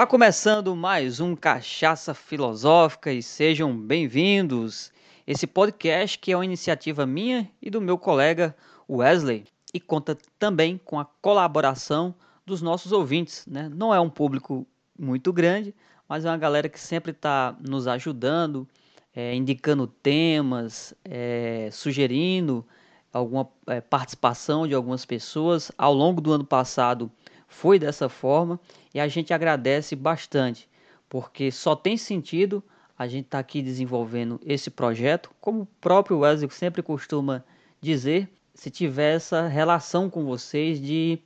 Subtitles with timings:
[0.00, 4.90] Está começando mais um Cachaça Filosófica e sejam bem-vindos.
[5.26, 8.56] Esse podcast que é uma iniciativa minha e do meu colega
[8.88, 12.14] Wesley e conta também com a colaboração
[12.46, 13.44] dos nossos ouvintes.
[13.46, 13.68] Né?
[13.68, 14.66] Não é um público
[14.98, 15.74] muito grande,
[16.08, 18.66] mas é uma galera que sempre está nos ajudando,
[19.14, 22.66] é, indicando temas, é, sugerindo
[23.12, 25.70] alguma é, participação de algumas pessoas.
[25.76, 27.12] Ao longo do ano passado
[27.50, 28.58] foi dessa forma
[28.94, 30.68] e a gente agradece bastante,
[31.08, 32.62] porque só tem sentido
[32.96, 37.44] a gente estar tá aqui desenvolvendo esse projeto, como o próprio Wesley sempre costuma
[37.80, 41.18] dizer, se tiver essa relação com vocês de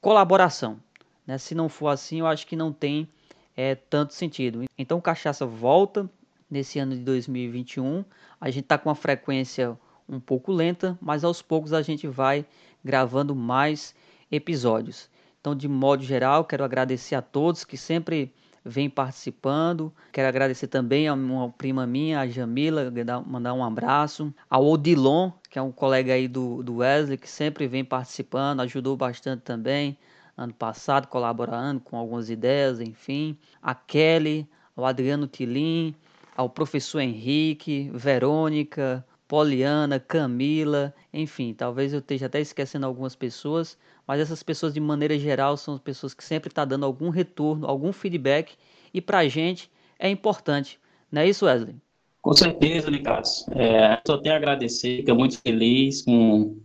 [0.00, 0.78] colaboração.
[1.26, 1.38] Né?
[1.38, 3.08] Se não for assim, eu acho que não tem
[3.56, 4.64] é, tanto sentido.
[4.76, 6.10] Então, Cachaça volta
[6.50, 8.04] nesse ano de 2021.
[8.40, 12.44] A gente está com uma frequência um pouco lenta, mas aos poucos a gente vai
[12.84, 13.94] gravando mais
[14.30, 15.08] episódios.
[15.40, 19.90] Então, de modo geral, quero agradecer a todos que sempre vêm participando.
[20.12, 22.92] Quero agradecer também a uma prima minha, a Jamila,
[23.26, 24.34] mandar um abraço.
[24.50, 28.96] Ao Odilon, que é um colega aí do, do Wesley, que sempre vem participando, ajudou
[28.96, 29.96] bastante também
[30.36, 33.36] ano passado, colaborando com algumas ideias, enfim.
[33.62, 35.94] A Kelly, ao Adriano Tilim,
[36.36, 43.78] ao professor Henrique, Verônica, Poliana, Camila, enfim, talvez eu esteja até esquecendo algumas pessoas,
[44.10, 47.64] mas essas pessoas, de maneira geral, são pessoas que sempre estão tá dando algum retorno,
[47.64, 48.54] algum feedback,
[48.92, 50.80] e para a gente é importante.
[51.12, 51.76] Não é isso, Wesley?
[52.20, 53.46] Com certeza, Licados.
[53.52, 56.56] É, só tenho a agradecer, fico muito feliz com,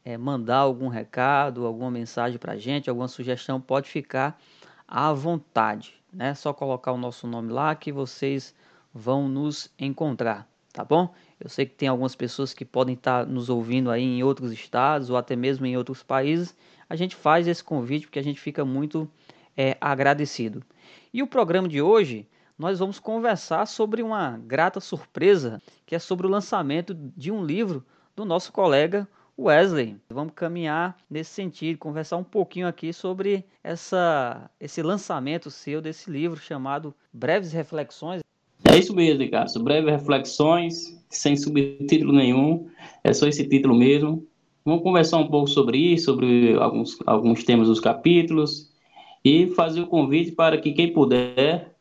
[0.04, 4.40] é, mandar algum recado, alguma mensagem para a gente, alguma sugestão, pode ficar
[4.88, 6.34] à vontade né?
[6.34, 8.54] Só colocar o nosso nome lá que vocês
[8.92, 11.12] vão nos encontrar, tá bom?
[11.40, 15.10] Eu sei que tem algumas pessoas que podem estar nos ouvindo aí em outros estados
[15.10, 16.56] ou até mesmo em outros países.
[16.88, 19.10] A gente faz esse convite porque a gente fica muito
[19.56, 20.62] é, agradecido.
[21.12, 22.26] E o programa de hoje
[22.56, 27.84] nós vamos conversar sobre uma grata surpresa que é sobre o lançamento de um livro
[28.14, 29.08] do nosso colega
[29.38, 29.96] Wesley.
[30.08, 36.38] Vamos caminhar nesse sentido, conversar um pouquinho aqui sobre essa, esse lançamento seu desse livro
[36.38, 38.22] chamado Breves Reflexões.
[38.64, 39.62] É isso mesmo, Ricardo.
[39.62, 42.68] Breves Reflexões, sem subtítulo nenhum,
[43.02, 44.26] é só esse título mesmo.
[44.64, 48.72] Vamos conversar um pouco sobre isso, sobre alguns, alguns temas dos capítulos
[49.24, 51.74] e fazer o convite para que quem puder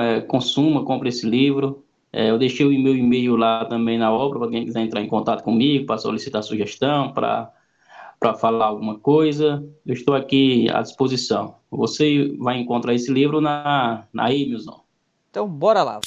[0.00, 1.81] é, consuma, compre esse livro,
[2.14, 5.08] é, eu deixei o meu e-mail lá também na obra, para quem quiser entrar em
[5.08, 7.50] contato comigo, para solicitar sugestão, para
[8.38, 9.66] falar alguma coisa.
[9.86, 11.54] Eu estou aqui à disposição.
[11.70, 14.80] Você vai encontrar esse livro na, na Amazon.
[15.30, 16.00] Então, bora lá.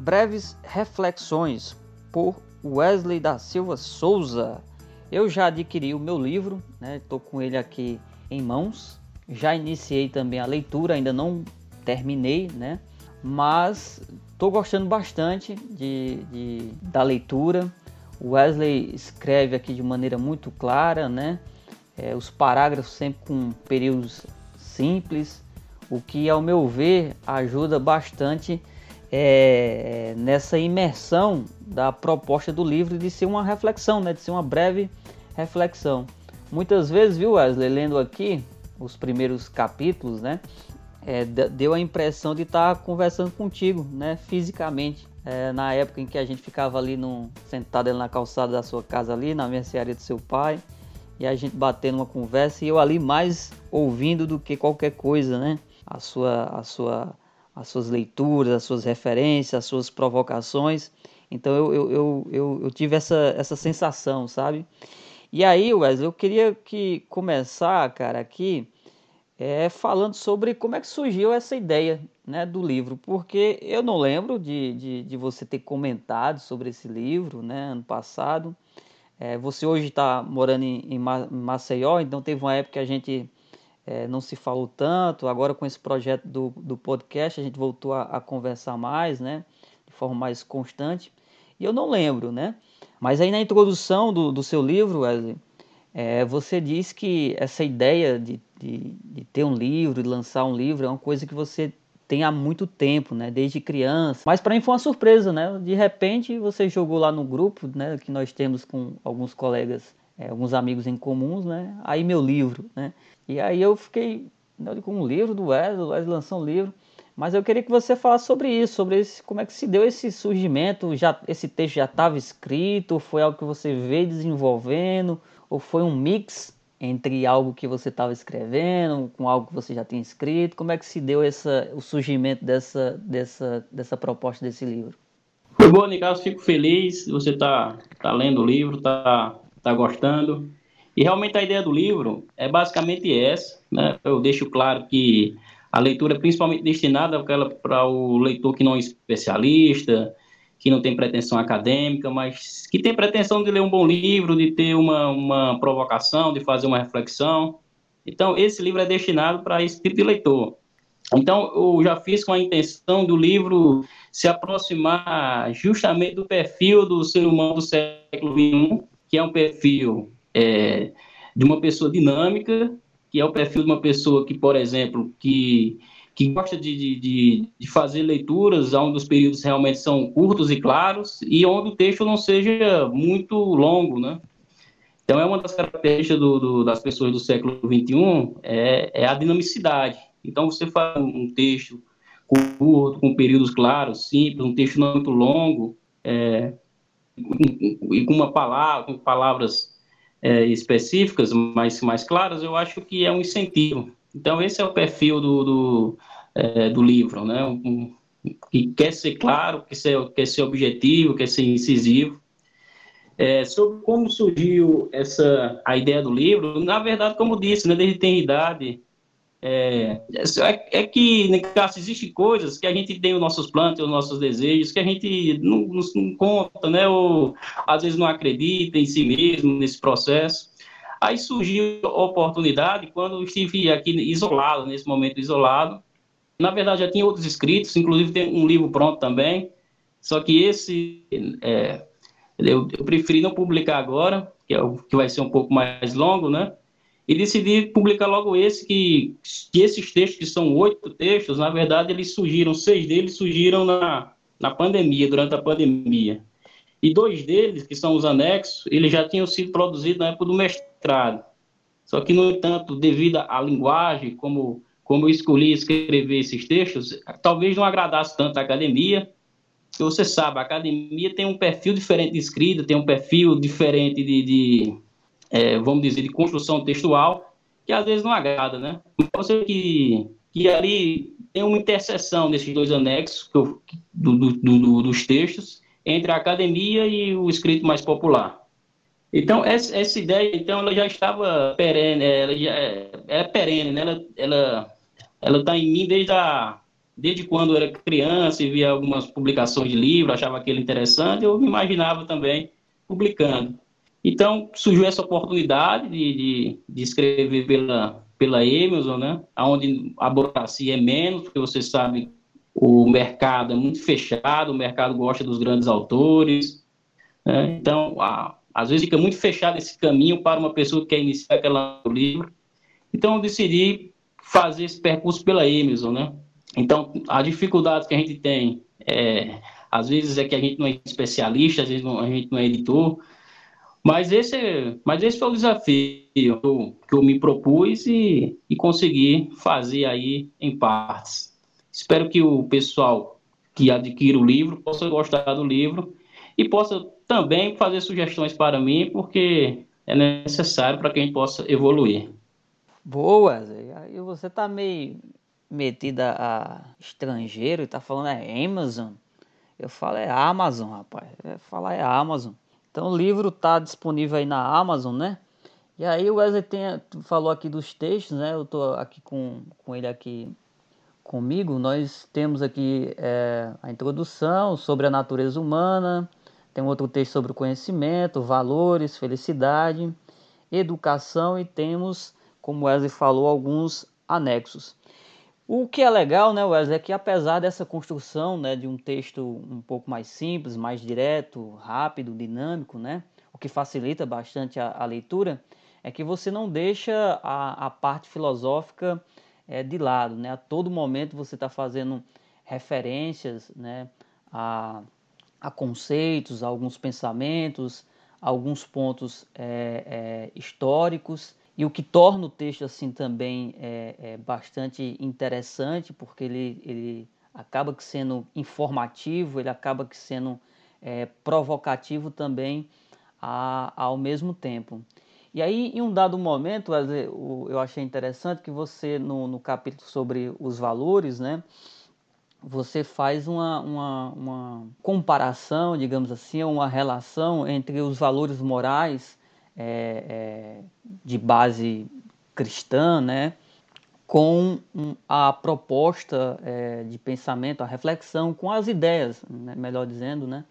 [0.00, 1.76] Breves reflexões
[2.10, 4.62] por Wesley da Silva Souza.
[5.10, 6.62] Eu já adquiri o meu livro,
[6.94, 7.24] estou né?
[7.30, 8.00] com ele aqui
[8.30, 8.98] em mãos.
[9.28, 11.44] Já iniciei também a leitura, ainda não
[11.84, 12.80] terminei, né?
[13.22, 14.00] Mas
[14.32, 17.72] estou gostando bastante de, de, da leitura.
[18.20, 21.38] O Wesley escreve aqui de maneira muito clara, né?
[21.96, 24.26] É, os parágrafos sempre com períodos
[24.58, 25.42] simples,
[25.88, 28.60] o que, ao meu ver, ajuda bastante
[29.18, 34.42] é, nessa imersão da proposta do livro de ser uma reflexão, né, de ser uma
[34.42, 34.90] breve
[35.34, 36.06] reflexão.
[36.52, 38.44] Muitas vezes, viu, Wesley, lendo aqui
[38.78, 40.38] os primeiros capítulos, né,
[41.06, 45.08] é, deu a impressão de estar conversando contigo, né, fisicamente.
[45.24, 48.62] É, na época em que a gente ficava ali no, sentado ali na calçada da
[48.62, 50.60] sua casa ali, na mercearia do seu pai,
[51.18, 55.38] e a gente batendo uma conversa e eu ali mais ouvindo do que qualquer coisa,
[55.38, 55.58] né?
[55.86, 57.14] A sua, a sua,
[57.56, 60.92] as suas leituras, as suas referências, as suas provocações.
[61.30, 64.66] Então eu, eu, eu, eu, eu tive essa, essa sensação, sabe?
[65.32, 68.68] E aí, Wesley, eu queria que começar, cara, aqui
[69.38, 73.96] é, falando sobre como é que surgiu essa ideia né, do livro, porque eu não
[73.96, 78.56] lembro de, de, de você ter comentado sobre esse livro né, ano passado.
[79.18, 83.30] É, você hoje está morando em, em, Maceió, então teve uma época que a gente
[83.86, 85.28] é, não se falou tanto.
[85.28, 89.44] Agora, com esse projeto do, do podcast, a gente voltou a, a, conversar mais, né,
[89.86, 91.12] de forma mais constante.
[91.58, 92.56] E eu não lembro, né?
[93.00, 95.36] Mas aí na introdução do, do seu livro, Wesley,
[95.94, 100.54] é, você diz que essa ideia de, de, de ter um livro, de lançar um
[100.54, 101.72] livro, é uma coisa que você
[102.08, 103.30] tem há muito tempo, né?
[103.30, 104.22] Desde criança.
[104.26, 105.58] Mas para mim foi uma surpresa, né?
[105.62, 107.96] De repente você jogou lá no grupo, né?
[107.98, 111.74] Que nós temos com alguns colegas, é, alguns amigos em comuns, né?
[111.84, 112.92] Aí meu livro, né?
[113.28, 114.26] E aí eu fiquei
[114.82, 116.72] com um livro do Wesley, o Wesley lançou um livro.
[117.16, 119.82] Mas eu queria que você falasse sobre isso, sobre esse, como é que se deu
[119.82, 120.94] esse surgimento.
[120.94, 125.96] Já esse texto já estava escrito, foi algo que você veio desenvolvendo, ou foi um
[125.96, 130.56] mix entre algo que você estava escrevendo com algo que você já tinha escrito?
[130.56, 134.98] Como é que se deu essa, o surgimento dessa, dessa, dessa proposta desse livro?
[135.58, 137.06] Foi bom, Nicasso, fico feliz.
[137.06, 140.50] Você está tá lendo o livro, está tá gostando.
[140.96, 143.60] E realmente a ideia do livro é basicamente essa.
[143.70, 143.98] Né?
[144.02, 145.36] Eu deixo claro que
[145.70, 150.14] a leitura é principalmente destinada para o leitor que não é especialista,
[150.58, 154.52] que não tem pretensão acadêmica, mas que tem pretensão de ler um bom livro, de
[154.52, 157.58] ter uma, uma provocação, de fazer uma reflexão.
[158.06, 160.56] Então, esse livro é destinado para esse tipo de leitor.
[161.14, 167.04] Então, eu já fiz com a intenção do livro se aproximar justamente do perfil do
[167.04, 170.92] ser humano do século XXI, que é um perfil é,
[171.34, 172.76] de uma pessoa dinâmica,
[173.10, 175.78] que é o perfil de uma pessoa que, por exemplo, que
[176.14, 181.20] que gosta de, de, de, fazer leituras onde os períodos realmente são curtos e claros
[181.20, 184.18] e onde o texto não seja muito longo, né?
[185.04, 189.12] Então, é uma das características do, do, das pessoas do século XXI é, é, a
[189.12, 189.98] dinamicidade.
[190.24, 191.82] Então, você faz um texto
[192.26, 196.54] curto, com períodos claros, simples, um texto não muito longo, é,
[197.18, 199.75] e com uma palavra, com palavras
[200.26, 203.92] é, específicas, mais, mais claras, eu acho que é um incentivo.
[204.12, 205.98] Então, esse é o perfil do, do,
[206.34, 207.44] é, do livro, né?
[207.44, 207.94] Um,
[208.50, 212.20] que quer ser claro, quer ser, quer ser objetivo, quer ser incisivo.
[213.16, 217.96] É, sobre como surgiu essa a ideia do livro, na verdade, como disse, né, desde
[217.96, 218.82] tem idade,
[219.48, 220.02] é,
[220.40, 224.18] é, é que, caso existem coisas que a gente tem os nossos planos, os nossos
[224.18, 228.84] desejos, que a gente não, não, não conta, né, ou às vezes não acredita em
[228.84, 230.50] si mesmo nesse processo.
[231.00, 235.80] Aí surgiu a oportunidade quando estive aqui isolado, nesse momento isolado.
[236.40, 239.52] Na verdade, já tinha outros escritos, inclusive tem um livro pronto também.
[240.00, 241.04] Só que esse
[241.40, 241.86] é,
[242.36, 245.94] eu, eu, preferi não publicar agora, que, é o, que vai ser um pouco mais
[245.94, 246.52] longo, né?
[247.08, 249.14] E decidi publicar logo esse, que,
[249.52, 254.12] que esses textos, que são oito textos, na verdade, eles surgiram, seis deles surgiram na,
[254.40, 256.20] na pandemia, durante a pandemia.
[256.82, 260.34] E dois deles, que são os anexos, eles já tinham sido produzidos na época do
[260.34, 261.24] mestrado.
[261.84, 267.56] Só que, no entanto, devido à linguagem, como, como eu escolhi escrever esses textos, talvez
[267.56, 269.08] não agradasse tanto a academia.
[269.78, 274.22] Você sabe, a academia tem um perfil diferente de escrita, tem um perfil diferente de,
[274.22, 274.78] de
[275.30, 277.34] é, vamos dizer, de construção textual,
[277.66, 278.80] que às vezes não agrada, né?
[278.98, 283.60] Então, sei que, que ali tem uma interseção desses dois anexos do,
[283.92, 288.40] do, do, dos textos, entre a academia e o escrito mais popular.
[289.12, 293.82] Então, essa, essa ideia, então, ela já estava perene, ela já é, é perene, né?
[293.82, 294.72] Ela, ela,
[295.22, 296.58] ela está em mim desde, a,
[296.96, 301.38] desde quando eu era criança e via algumas publicações de livro, achava aquele interessante, eu
[301.38, 302.50] me imaginava também
[302.86, 303.58] publicando.
[304.08, 309.20] Então, surgiu essa oportunidade de, de, de escrever pela, pela Emerson, né?
[309.36, 312.12] Onde a burocracia é menos, porque você sabe
[312.54, 316.64] o mercado é muito fechado, o mercado gosta dos grandes autores.
[317.24, 317.58] Né?
[317.60, 321.34] Então, a, às vezes fica muito fechado esse caminho para uma pessoa que quer iniciar
[321.34, 322.32] aquela livro.
[322.94, 323.90] Então, eu decidi
[324.22, 326.12] fazer esse percurso pela Emerson, né?
[326.56, 330.66] Então, a dificuldade que a gente tem, é, às vezes é que a gente não
[330.68, 333.00] é especialista, às vezes não, a gente não é editor,
[333.86, 338.56] mas esse, mas esse foi o desafio que eu, que eu me propus e, e
[338.56, 341.32] consegui fazer aí em partes.
[341.72, 343.20] Espero que o pessoal
[343.54, 345.94] que adquira o livro possa gostar do livro
[346.36, 351.44] e possa também fazer sugestões para mim, porque é necessário para que a gente possa
[351.48, 352.10] evoluir.
[352.84, 353.88] Boa, Zé.
[354.04, 354.96] você tá meio
[355.48, 358.94] metida a estrangeiro e tá falando é Amazon.
[359.56, 361.06] Eu falo é Amazon, rapaz.
[361.22, 362.32] É, falar é Amazon.
[362.76, 365.16] Então o livro tá disponível aí na Amazon, né?
[365.78, 366.60] E aí o Wesley tem,
[367.04, 368.34] falou aqui dos textos, né?
[368.34, 370.30] Eu tô aqui com, com ele aqui
[371.02, 371.58] comigo.
[371.58, 376.06] Nós temos aqui é, a introdução sobre a natureza humana,
[376.52, 379.90] tem outro texto sobre o conhecimento, valores, felicidade,
[380.52, 384.76] educação e temos, como Wesley falou, alguns anexos.
[385.48, 389.22] O que é legal, né, Wesley, é que apesar dessa construção né, de um texto
[389.48, 394.84] um pouco mais simples, mais direto, rápido, dinâmico, né, o que facilita bastante a, a
[394.84, 395.42] leitura,
[395.84, 399.02] é que você não deixa a, a parte filosófica
[399.46, 400.16] é, de lado.
[400.16, 400.30] Né?
[400.32, 402.02] A todo momento você está fazendo
[402.44, 403.88] referências né,
[404.32, 404.82] a
[405.40, 407.84] a conceitos, a alguns pensamentos,
[408.20, 413.94] a alguns pontos é, é, históricos e o que torna o texto assim também é,
[413.98, 420.38] é, bastante interessante porque ele, ele acaba sendo informativo, ele acaba sendo
[420.82, 422.68] é, provocativo também
[423.20, 424.82] a, ao mesmo tempo.
[425.32, 430.34] E aí, em um dado momento, eu achei interessante que você, no, no capítulo sobre
[430.40, 431.42] os valores, né,
[432.42, 439.18] você faz uma, uma, uma, comparação, digamos assim, uma relação entre os valores morais
[439.56, 440.60] é, é,
[441.04, 441.86] de base
[442.34, 443.32] cristã, né,
[444.06, 444.58] com
[445.08, 450.44] a proposta é, de pensamento, a reflexão, com as ideias, né, melhor dizendo, né,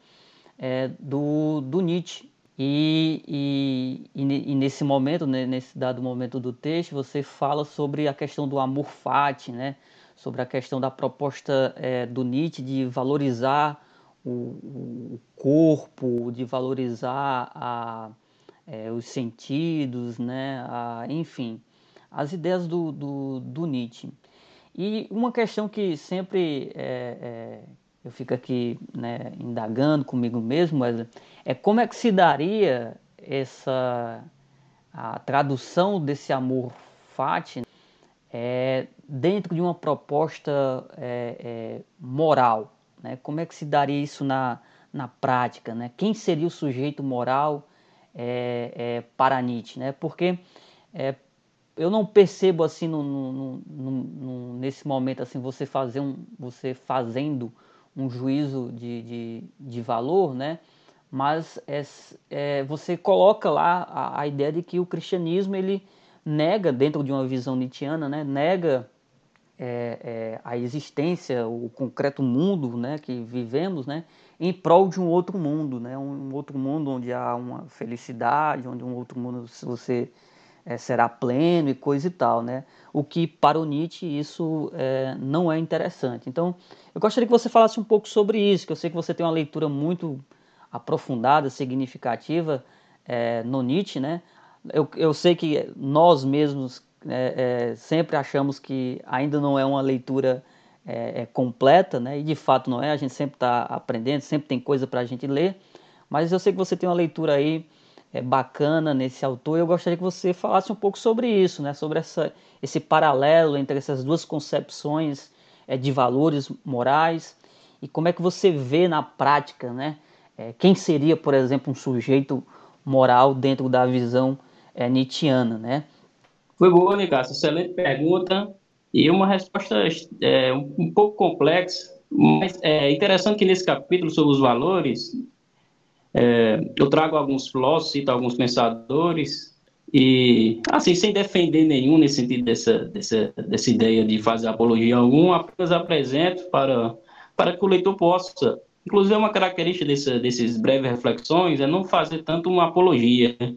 [0.58, 2.30] é, do, do Nietzsche.
[2.58, 8.14] E, e, e, nesse momento, né, nesse dado momento do texto, você fala sobre a
[8.14, 9.76] questão do amor fati, né,
[10.16, 13.86] sobre a questão da proposta é, do Nietzsche de valorizar
[14.24, 18.10] o, o corpo, de valorizar a,
[18.68, 20.66] é, os sentidos, né?
[20.68, 21.62] A, enfim,
[22.10, 24.12] as ideias do, do, do, Nietzsche.
[24.74, 27.64] E uma questão que sempre é, é
[28.04, 31.04] eu fico aqui né, indagando comigo mesmo, mas
[31.44, 34.24] é como é que se daria essa
[34.94, 36.72] a tradução desse amor
[37.16, 37.64] fati
[38.32, 42.74] é, dentro de uma proposta é, é, moral.
[43.02, 43.18] Né?
[43.24, 44.60] Como é que se daria isso na,
[44.94, 45.74] na prática?
[45.74, 45.92] Né?
[45.98, 47.68] Quem seria o sujeito moral
[48.16, 49.80] é, é para Nietzsche?
[49.80, 49.92] Né?
[49.92, 50.40] Porque
[50.94, 51.16] é,
[51.76, 57.52] eu não percebo assim no, no, no, nesse momento assim você fazer um, você fazendo
[57.96, 60.60] um juízo de, de, de valor, né?
[61.12, 61.60] mas
[62.30, 65.82] é, você coloca lá a, a ideia de que o cristianismo ele
[66.26, 68.90] nega, dentro de uma visão nietzschiana, né, nega
[69.58, 74.04] é, é, a existência, o concreto mundo né, que vivemos, né,
[74.40, 78.84] em prol de um outro mundo, né, um outro mundo onde há uma felicidade, onde
[78.84, 80.12] um outro mundo você
[80.66, 82.66] é, será pleno e coisa e tal, né?
[82.92, 86.28] O que para o Nietzsche isso é, não é interessante.
[86.28, 86.56] Então,
[86.94, 89.26] eu gostaria que você falasse um pouco sobre isso, que eu sei que você tem
[89.26, 90.20] uma leitura muito
[90.72, 92.66] aprofundada, significativa
[93.06, 94.22] é, no Nietzsche, né?
[94.74, 99.82] eu, eu sei que nós mesmos é, é, sempre achamos que ainda não é uma
[99.82, 100.44] leitura
[100.86, 102.20] é, é completa, né?
[102.20, 105.06] e de fato não é, a gente sempre está aprendendo, sempre tem coisa para a
[105.06, 105.58] gente ler,
[106.10, 107.66] mas eu sei que você tem uma leitura aí
[108.14, 111.74] é, bacana nesse autor, eu gostaria que você falasse um pouco sobre isso, né?
[111.74, 115.32] sobre essa, esse paralelo entre essas duas concepções
[115.68, 117.36] é, de valores morais,
[117.82, 119.98] e como é que você vê na prática, né?
[120.58, 122.44] quem seria, por exemplo, um sujeito
[122.84, 124.38] moral dentro da visão
[124.74, 125.86] é, Nietzscheana, né?
[126.58, 127.32] Foi boa, Nicasso.
[127.32, 128.54] Excelente pergunta
[128.96, 129.76] e uma resposta
[130.22, 135.12] é, um pouco complexa, mas é interessante que nesse capítulo sobre os valores,
[136.14, 139.54] é, eu trago alguns filósofos, cito alguns pensadores,
[139.94, 145.34] e, assim, sem defender nenhum nesse sentido dessa, dessa, dessa ideia de fazer apologia algum,
[145.34, 146.96] apenas apresento para,
[147.36, 148.58] para que o leitor possa.
[148.88, 153.56] Inclusive, uma característica desse, desses breves reflexões é não fazer tanto uma apologia, né?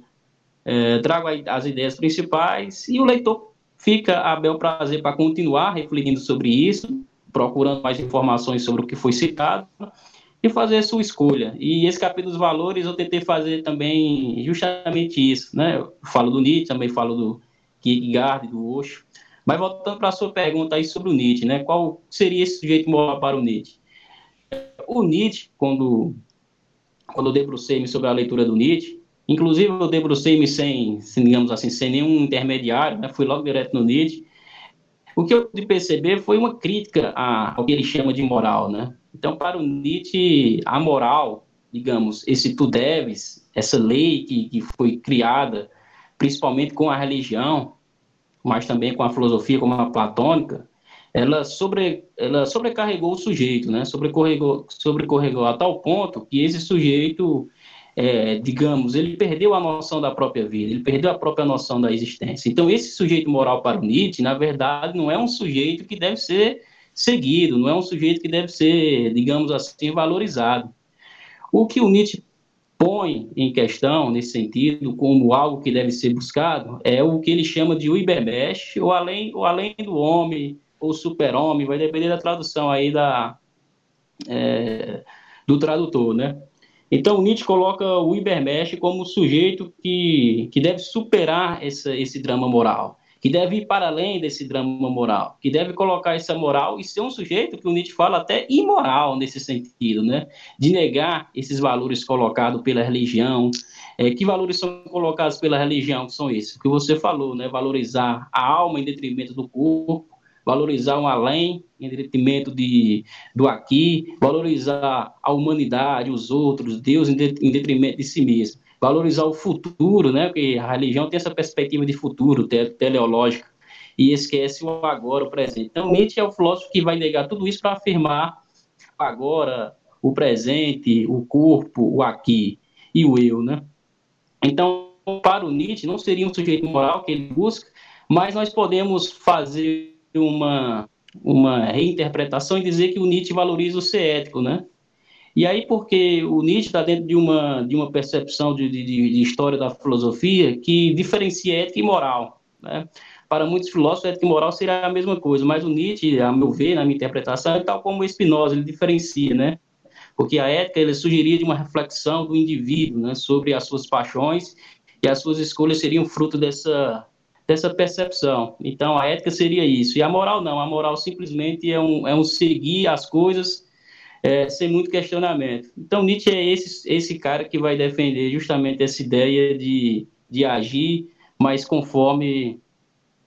[0.64, 3.47] É, trago as ideias principais e o leitor
[3.78, 8.96] fica a bel prazer para continuar refletindo sobre isso, procurando mais informações sobre o que
[8.96, 9.66] foi citado
[10.42, 11.56] e fazer a sua escolha.
[11.58, 15.78] E esse capítulo dos valores eu tentei fazer também justamente isso, né?
[15.78, 17.40] Eu falo do Nietzsche, também falo do
[17.80, 19.04] Kierkegaard, do Osho.
[19.44, 21.64] Mas voltando para a sua pergunta aí sobre o Nietzsche, né?
[21.64, 23.78] Qual seria esse sujeito moral para o Nietzsche?
[24.86, 26.14] O Nietzsche, quando,
[27.06, 28.97] quando eu debrucei-me sobre a leitura do Nietzsche,
[29.28, 33.10] Inclusive, eu debrucei-me sem, digamos assim, sem nenhum intermediário, né?
[33.10, 34.26] fui logo direto no Nietzsche.
[35.14, 38.94] O que eu pude perceber foi uma crítica ao que ele chama de moral, né?
[39.14, 44.96] Então, para o Nietzsche, a moral, digamos, esse tu deves, essa lei que, que foi
[44.96, 45.68] criada,
[46.16, 47.74] principalmente com a religião,
[48.42, 50.68] mas também com a filosofia como a platônica,
[51.12, 53.84] ela, sobre, ela sobrecarregou o sujeito, né?
[53.84, 57.48] sobrecarregou, sobrecarregou a tal ponto que esse sujeito,
[58.00, 61.90] é, digamos, ele perdeu a noção da própria vida, ele perdeu a própria noção da
[61.90, 62.48] existência.
[62.48, 66.16] Então, esse sujeito moral para o Nietzsche, na verdade, não é um sujeito que deve
[66.16, 66.62] ser
[66.94, 70.72] seguido, não é um sujeito que deve ser, digamos assim, valorizado.
[71.52, 72.22] O que o Nietzsche
[72.78, 77.42] põe em questão, nesse sentido, como algo que deve ser buscado, é o que ele
[77.42, 82.70] chama de Ubermesh, ou além, ou além do homem, ou super-homem, vai depender da tradução
[82.70, 83.36] aí da,
[84.28, 85.02] é,
[85.48, 86.40] do tradutor, né?
[86.90, 92.98] Então, Nietzsche coloca o Ibermesh como sujeito que, que deve superar essa, esse drama moral,
[93.20, 97.00] que deve ir para além desse drama moral, que deve colocar essa moral e ser
[97.00, 100.26] um sujeito que o Nietzsche fala até imoral nesse sentido, né?
[100.58, 103.50] De negar esses valores colocados pela religião.
[103.98, 106.06] É, que valores são colocados pela religião?
[106.06, 106.56] Que são esses?
[106.56, 107.48] Que você falou, né?
[107.48, 110.17] Valorizar a alma em detrimento do corpo,
[110.48, 113.04] valorizar um além em detrimento de,
[113.36, 119.34] do aqui, valorizar a humanidade, os outros, Deus em detrimento de si mesmo, valorizar o
[119.34, 120.28] futuro, né?
[120.28, 123.46] Porque a religião tem essa perspectiva de futuro te, teleológica
[123.98, 125.68] e esquece o agora, o presente.
[125.70, 128.42] Então Nietzsche é o filósofo que vai negar tudo isso para afirmar
[128.98, 132.58] agora, o presente, o corpo, o aqui
[132.94, 133.62] e o eu, né?
[134.42, 137.70] Então, para o Nietzsche, não seria um sujeito moral que ele busca,
[138.08, 140.88] mas nós podemos fazer uma,
[141.22, 144.64] uma reinterpretação e dizer que o Nietzsche valoriza o ser ético, né?
[145.34, 149.22] E aí, porque o Nietzsche está dentro de uma, de uma percepção de, de, de,
[149.22, 152.88] história da filosofia que diferencia ética e moral, né?
[153.28, 156.50] Para muitos filósofos, ética e moral seria a mesma coisa, mas o Nietzsche, a meu
[156.50, 159.58] ver, na minha interpretação, é tal como o Spinoza, ele diferencia, né?
[160.16, 163.14] Porque a ética, ele sugeria de uma reflexão do indivíduo, né?
[163.14, 164.56] Sobre as suas paixões
[165.02, 167.06] e as suas escolhas seriam fruto dessa,
[167.48, 168.56] dessa percepção.
[168.60, 169.96] Então, a ética seria isso.
[169.96, 170.60] E a moral não.
[170.60, 173.66] A moral simplesmente é um, é um seguir as coisas
[174.22, 175.70] é, sem muito questionamento.
[175.76, 181.10] Então, Nietzsche é esse, esse cara que vai defender justamente essa ideia de, de agir,
[181.38, 182.60] mas conforme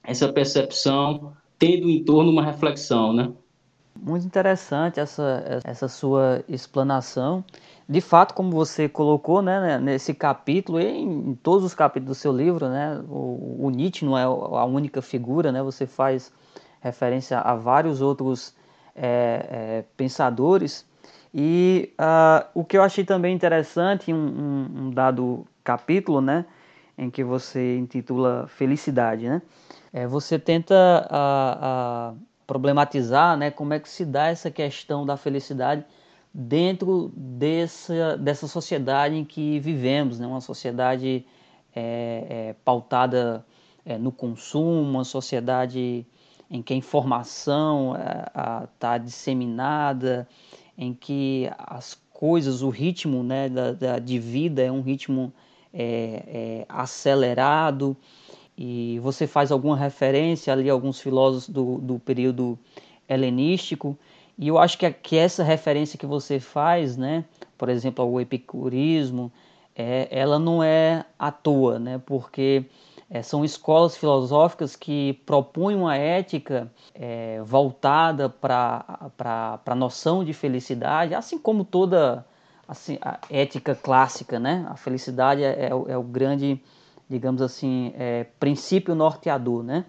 [0.04, 3.32] essa percepção, tendo em torno uma reflexão, né?
[4.00, 7.44] Muito interessante essa, essa sua explanação
[7.92, 12.22] de fato, como você colocou né, né, nesse capítulo e em todos os capítulos do
[12.22, 16.32] seu livro, né, o, o, Nietzsche não é a única figura, né, você faz
[16.80, 18.56] referência a vários outros
[18.96, 20.88] é, é, pensadores.
[21.34, 26.46] E uh, o que eu achei também interessante um, um, um, dado capítulo, né,
[26.98, 29.42] em que você intitula Felicidade, né,
[29.92, 30.74] é, você tenta
[31.12, 35.84] uh, uh, problematizar né, como é que se dá essa questão da felicidade
[36.34, 40.26] dentro dessa, dessa sociedade em que vivemos, né?
[40.26, 41.26] uma sociedade
[41.76, 43.46] é, é, pautada
[43.86, 46.06] é, no consumo, uma sociedade
[46.50, 47.96] em que a informação
[48.74, 50.28] está é, disseminada,
[50.78, 55.34] em que as coisas, o ritmo né, da, da de vida é um ritmo
[55.74, 57.96] é, é, acelerado,
[58.58, 62.60] e você faz alguma referência ali a alguns filósofos do, do período
[63.08, 63.98] helenístico,
[64.38, 67.26] e eu acho que, que essa referência que você faz, né,
[67.58, 69.32] por exemplo, ao epicurismo,
[69.76, 72.66] é, ela não é à toa, né, porque
[73.10, 81.14] é, são escolas filosóficas que propõem uma ética é, voltada para a noção de felicidade,
[81.14, 82.26] assim como toda
[82.72, 84.66] assim, a ética clássica, né?
[84.70, 86.64] A felicidade é, é, o, é o grande,
[87.10, 89.84] digamos assim, é, princípio norteador, né?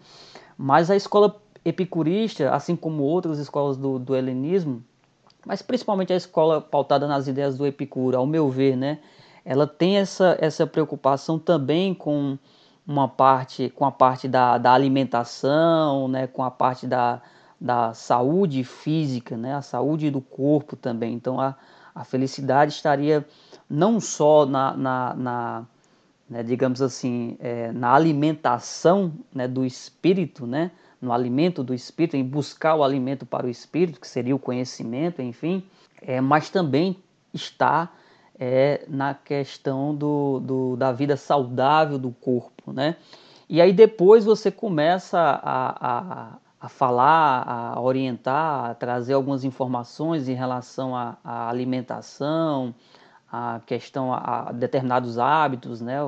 [0.58, 4.82] Mas a escola epicurista, assim como outras escolas do, do helenismo,
[5.44, 8.98] mas principalmente a escola pautada nas ideias do Epicuro, ao meu ver, né,
[9.44, 12.38] ela tem essa, essa preocupação também com
[12.86, 17.20] uma parte, com a parte da, da alimentação, né, com a parte da,
[17.60, 21.14] da saúde física, né, a saúde do corpo também.
[21.14, 21.56] Então a,
[21.94, 23.26] a felicidade estaria
[23.68, 25.66] não só na, na, na
[26.30, 30.70] né, digamos assim, é, na alimentação né, do espírito, né,
[31.02, 35.20] no alimento do espírito, em buscar o alimento para o espírito, que seria o conhecimento,
[35.20, 35.64] enfim,
[36.00, 36.96] é, mas também
[37.34, 37.90] está
[38.38, 42.96] é, na questão do, do, da vida saudável do corpo, né?
[43.48, 50.28] E aí depois você começa a, a, a falar, a orientar, a trazer algumas informações
[50.28, 52.72] em relação à, à alimentação,
[53.30, 55.98] a questão a, a, determinados hábitos, né?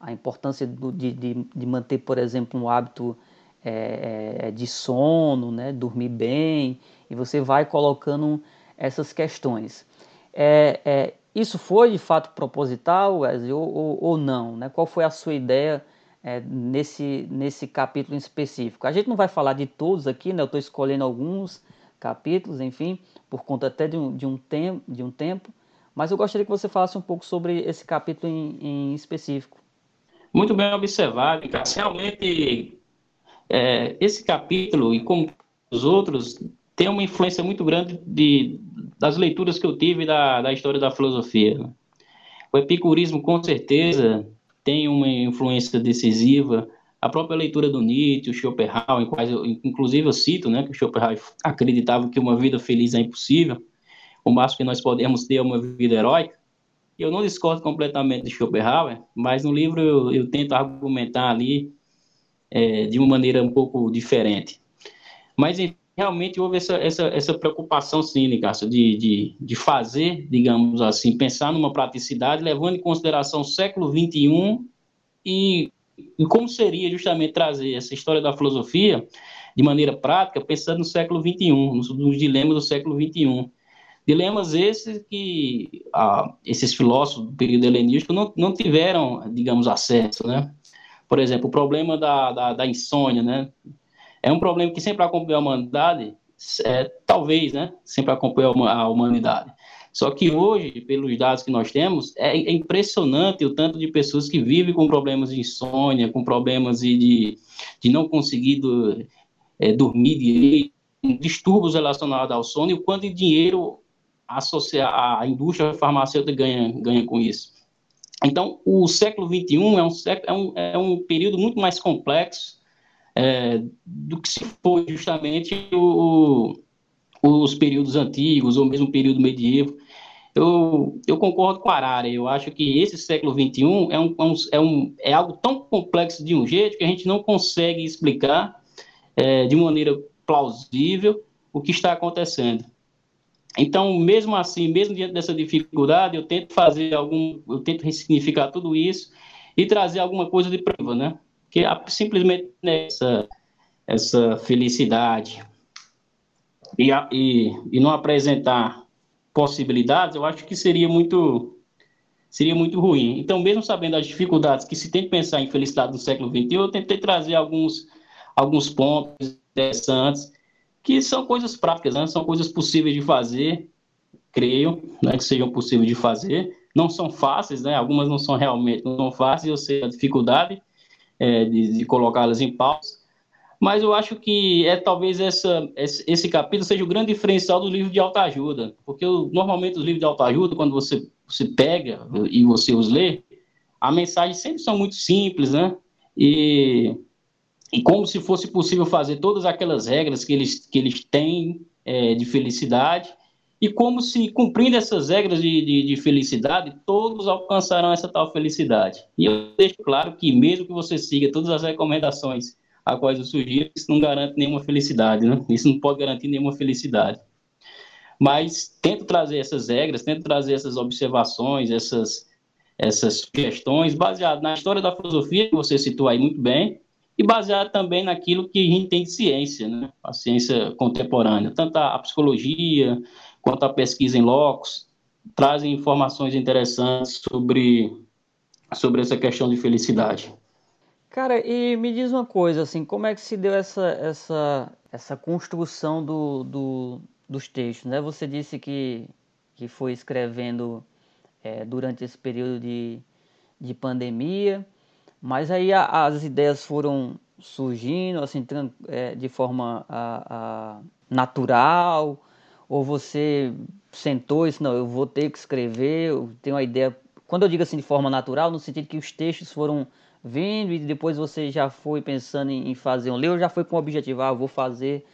[0.00, 3.16] A importância do, de, de, de manter, por exemplo, um hábito
[3.64, 8.42] é, é, de sono, né, dormir bem, e você vai colocando
[8.76, 9.86] essas questões.
[10.32, 14.56] É, é, isso foi de fato proposital, Wesley, ou, ou, ou não?
[14.56, 14.68] Né?
[14.68, 15.84] Qual foi a sua ideia
[16.22, 18.86] é, nesse, nesse capítulo em específico?
[18.86, 20.42] A gente não vai falar de todos aqui, né?
[20.42, 21.62] eu estou escolhendo alguns
[21.98, 25.50] capítulos, enfim, por conta até de um, de um, tem, de um tempo,
[25.94, 29.58] mas eu gostaria que você falasse um pouco sobre esse capítulo em, em específico.
[30.32, 31.82] Muito bem observado, Cássio.
[31.82, 32.79] Realmente,
[33.50, 35.28] é, esse capítulo, e como
[35.70, 36.40] os outros,
[36.76, 38.60] tem uma influência muito grande de,
[38.98, 41.68] das leituras que eu tive da, da história da filosofia.
[42.52, 44.26] O epicurismo, com certeza,
[44.62, 46.68] tem uma influência decisiva.
[47.00, 50.70] A própria leitura do Nietzsche, o Schopenhauer, em quais eu, inclusive eu cito né, que
[50.70, 53.62] o Schopenhauer acreditava que uma vida feliz é impossível,
[54.24, 56.38] o máximo que nós podemos ter é uma vida heróica.
[56.98, 61.72] Eu não discordo completamente de Schopenhauer, mas no livro eu, eu tento argumentar ali
[62.50, 64.60] é, de uma maneira um pouco diferente.
[65.36, 65.58] Mas,
[65.96, 71.52] realmente houve essa, essa, essa preocupação, sim, Nicasso, de, de, de fazer, digamos assim, pensar
[71.52, 74.60] numa praticidade, levando em consideração o século XXI
[75.24, 75.70] e,
[76.18, 79.06] e como seria justamente trazer essa história da filosofia
[79.54, 83.50] de maneira prática, pensando no século XXI, nos, nos dilemas do século XXI.
[84.06, 90.52] Dilemas esses que ah, esses filósofos do período helenístico não, não tiveram, digamos, acesso, né?
[91.10, 93.50] Por exemplo, o problema da, da, da insônia, né?
[94.22, 96.14] É um problema que sempre acompanha a humanidade,
[96.64, 97.72] é, talvez, né?
[97.84, 99.52] Sempre acompanha a humanidade.
[99.92, 104.28] Só que hoje, pelos dados que nós temos, é, é impressionante o tanto de pessoas
[104.28, 107.38] que vivem com problemas de insônia, com problemas de, de,
[107.80, 109.04] de não conseguir do,
[109.58, 110.72] é, dormir direito,
[111.18, 113.80] distúrbios relacionados ao sono e o quanto de dinheiro
[114.28, 117.59] a, a indústria farmacêutica ganha, ganha com isso.
[118.24, 119.90] Então, o século XXI é um,
[120.26, 122.60] é um, é um período muito mais complexo,
[123.14, 126.54] é, do que se foi justamente o,
[127.22, 129.74] os períodos antigos ou mesmo o período medieval.
[130.34, 134.14] Eu, eu concordo com a Arara, eu acho que esse século XXI é, é, um,
[134.52, 138.62] é, um, é algo tão complexo de um jeito que a gente não consegue explicar
[139.16, 142.64] é, de maneira plausível o que está acontecendo.
[143.58, 148.76] Então, mesmo assim, mesmo diante dessa dificuldade, eu tento fazer algum, eu tento ressignificar tudo
[148.76, 149.10] isso
[149.56, 151.18] e trazer alguma coisa de prova, né?
[151.50, 153.28] que simplesmente essa,
[153.86, 155.42] essa felicidade
[156.78, 158.86] e, e, e não apresentar
[159.34, 161.56] possibilidades, eu acho que seria muito
[162.28, 163.18] seria muito ruim.
[163.18, 166.54] Então, mesmo sabendo as dificuldades que se tem que pensar em felicidade no século XXI,
[166.54, 167.88] eu tentei trazer alguns,
[168.36, 170.32] alguns pontos interessantes,
[170.82, 172.06] que são coisas práticas, né?
[172.06, 173.68] são coisas possíveis de fazer,
[174.32, 175.16] creio, né?
[175.16, 176.56] que sejam possíveis de fazer.
[176.74, 177.74] Não são fáceis, né?
[177.74, 180.62] algumas não são realmente não são fáceis, eu sei a dificuldade,
[181.18, 183.00] é, de, de colocá-las em pausa.
[183.60, 187.92] Mas eu acho que é talvez essa, esse capítulo seja o grande diferencial do livro
[187.92, 192.88] de autoajuda, porque normalmente os livros de autoajuda, quando você, você pega e você os
[192.88, 193.22] lê,
[193.78, 195.76] a mensagem sempre são muito simples, né?
[196.16, 196.96] E,
[197.72, 202.14] e como se fosse possível fazer todas aquelas regras que eles, que eles têm é,
[202.14, 203.12] de felicidade,
[203.60, 209.04] e como se, cumprindo essas regras de, de, de, felicidade, todos alcançarão essa tal felicidade.
[209.18, 213.24] E eu deixo claro que, mesmo que você siga todas as recomendações a quais eu
[213.24, 215.44] sugiro, isso não garante nenhuma felicidade, né?
[215.50, 217.20] Isso não pode garantir nenhuma felicidade.
[218.18, 222.26] Mas tento trazer essas regras, tento trazer essas observações, essas,
[222.78, 226.80] essas sugestões, baseado na história da filosofia, que você citou aí muito bem,
[227.20, 229.92] e baseado também naquilo que a gente tem de ciência, né?
[230.02, 232.98] A ciência contemporânea, tanto a psicologia,
[233.42, 234.88] quanto à pesquisa em locos,
[235.36, 237.92] trazem informações interessantes sobre,
[238.72, 240.34] sobre essa questão de felicidade.
[241.10, 245.14] Cara, e me diz uma coisa, assim, como é que se deu essa, essa, essa
[245.14, 248.00] construção do, do, dos textos, né?
[248.00, 249.06] Você disse que,
[249.56, 250.82] que foi escrevendo
[251.44, 252.98] é, durante esse período de,
[253.60, 254.66] de pandemia,
[255.20, 258.46] mas aí a, as ideias foram surgindo, assim,
[258.88, 262.18] é, de forma a, a natural,
[262.68, 263.52] ou você
[263.90, 266.96] sentou e disse, não, eu vou ter que escrever, eu tenho uma ideia.
[267.26, 269.86] Quando eu digo assim de forma natural, no sentido que os textos foram
[270.22, 273.78] vindo e depois você já foi pensando em fazer um livro, já foi com o
[273.78, 275.04] objetivo, ah, vou fazer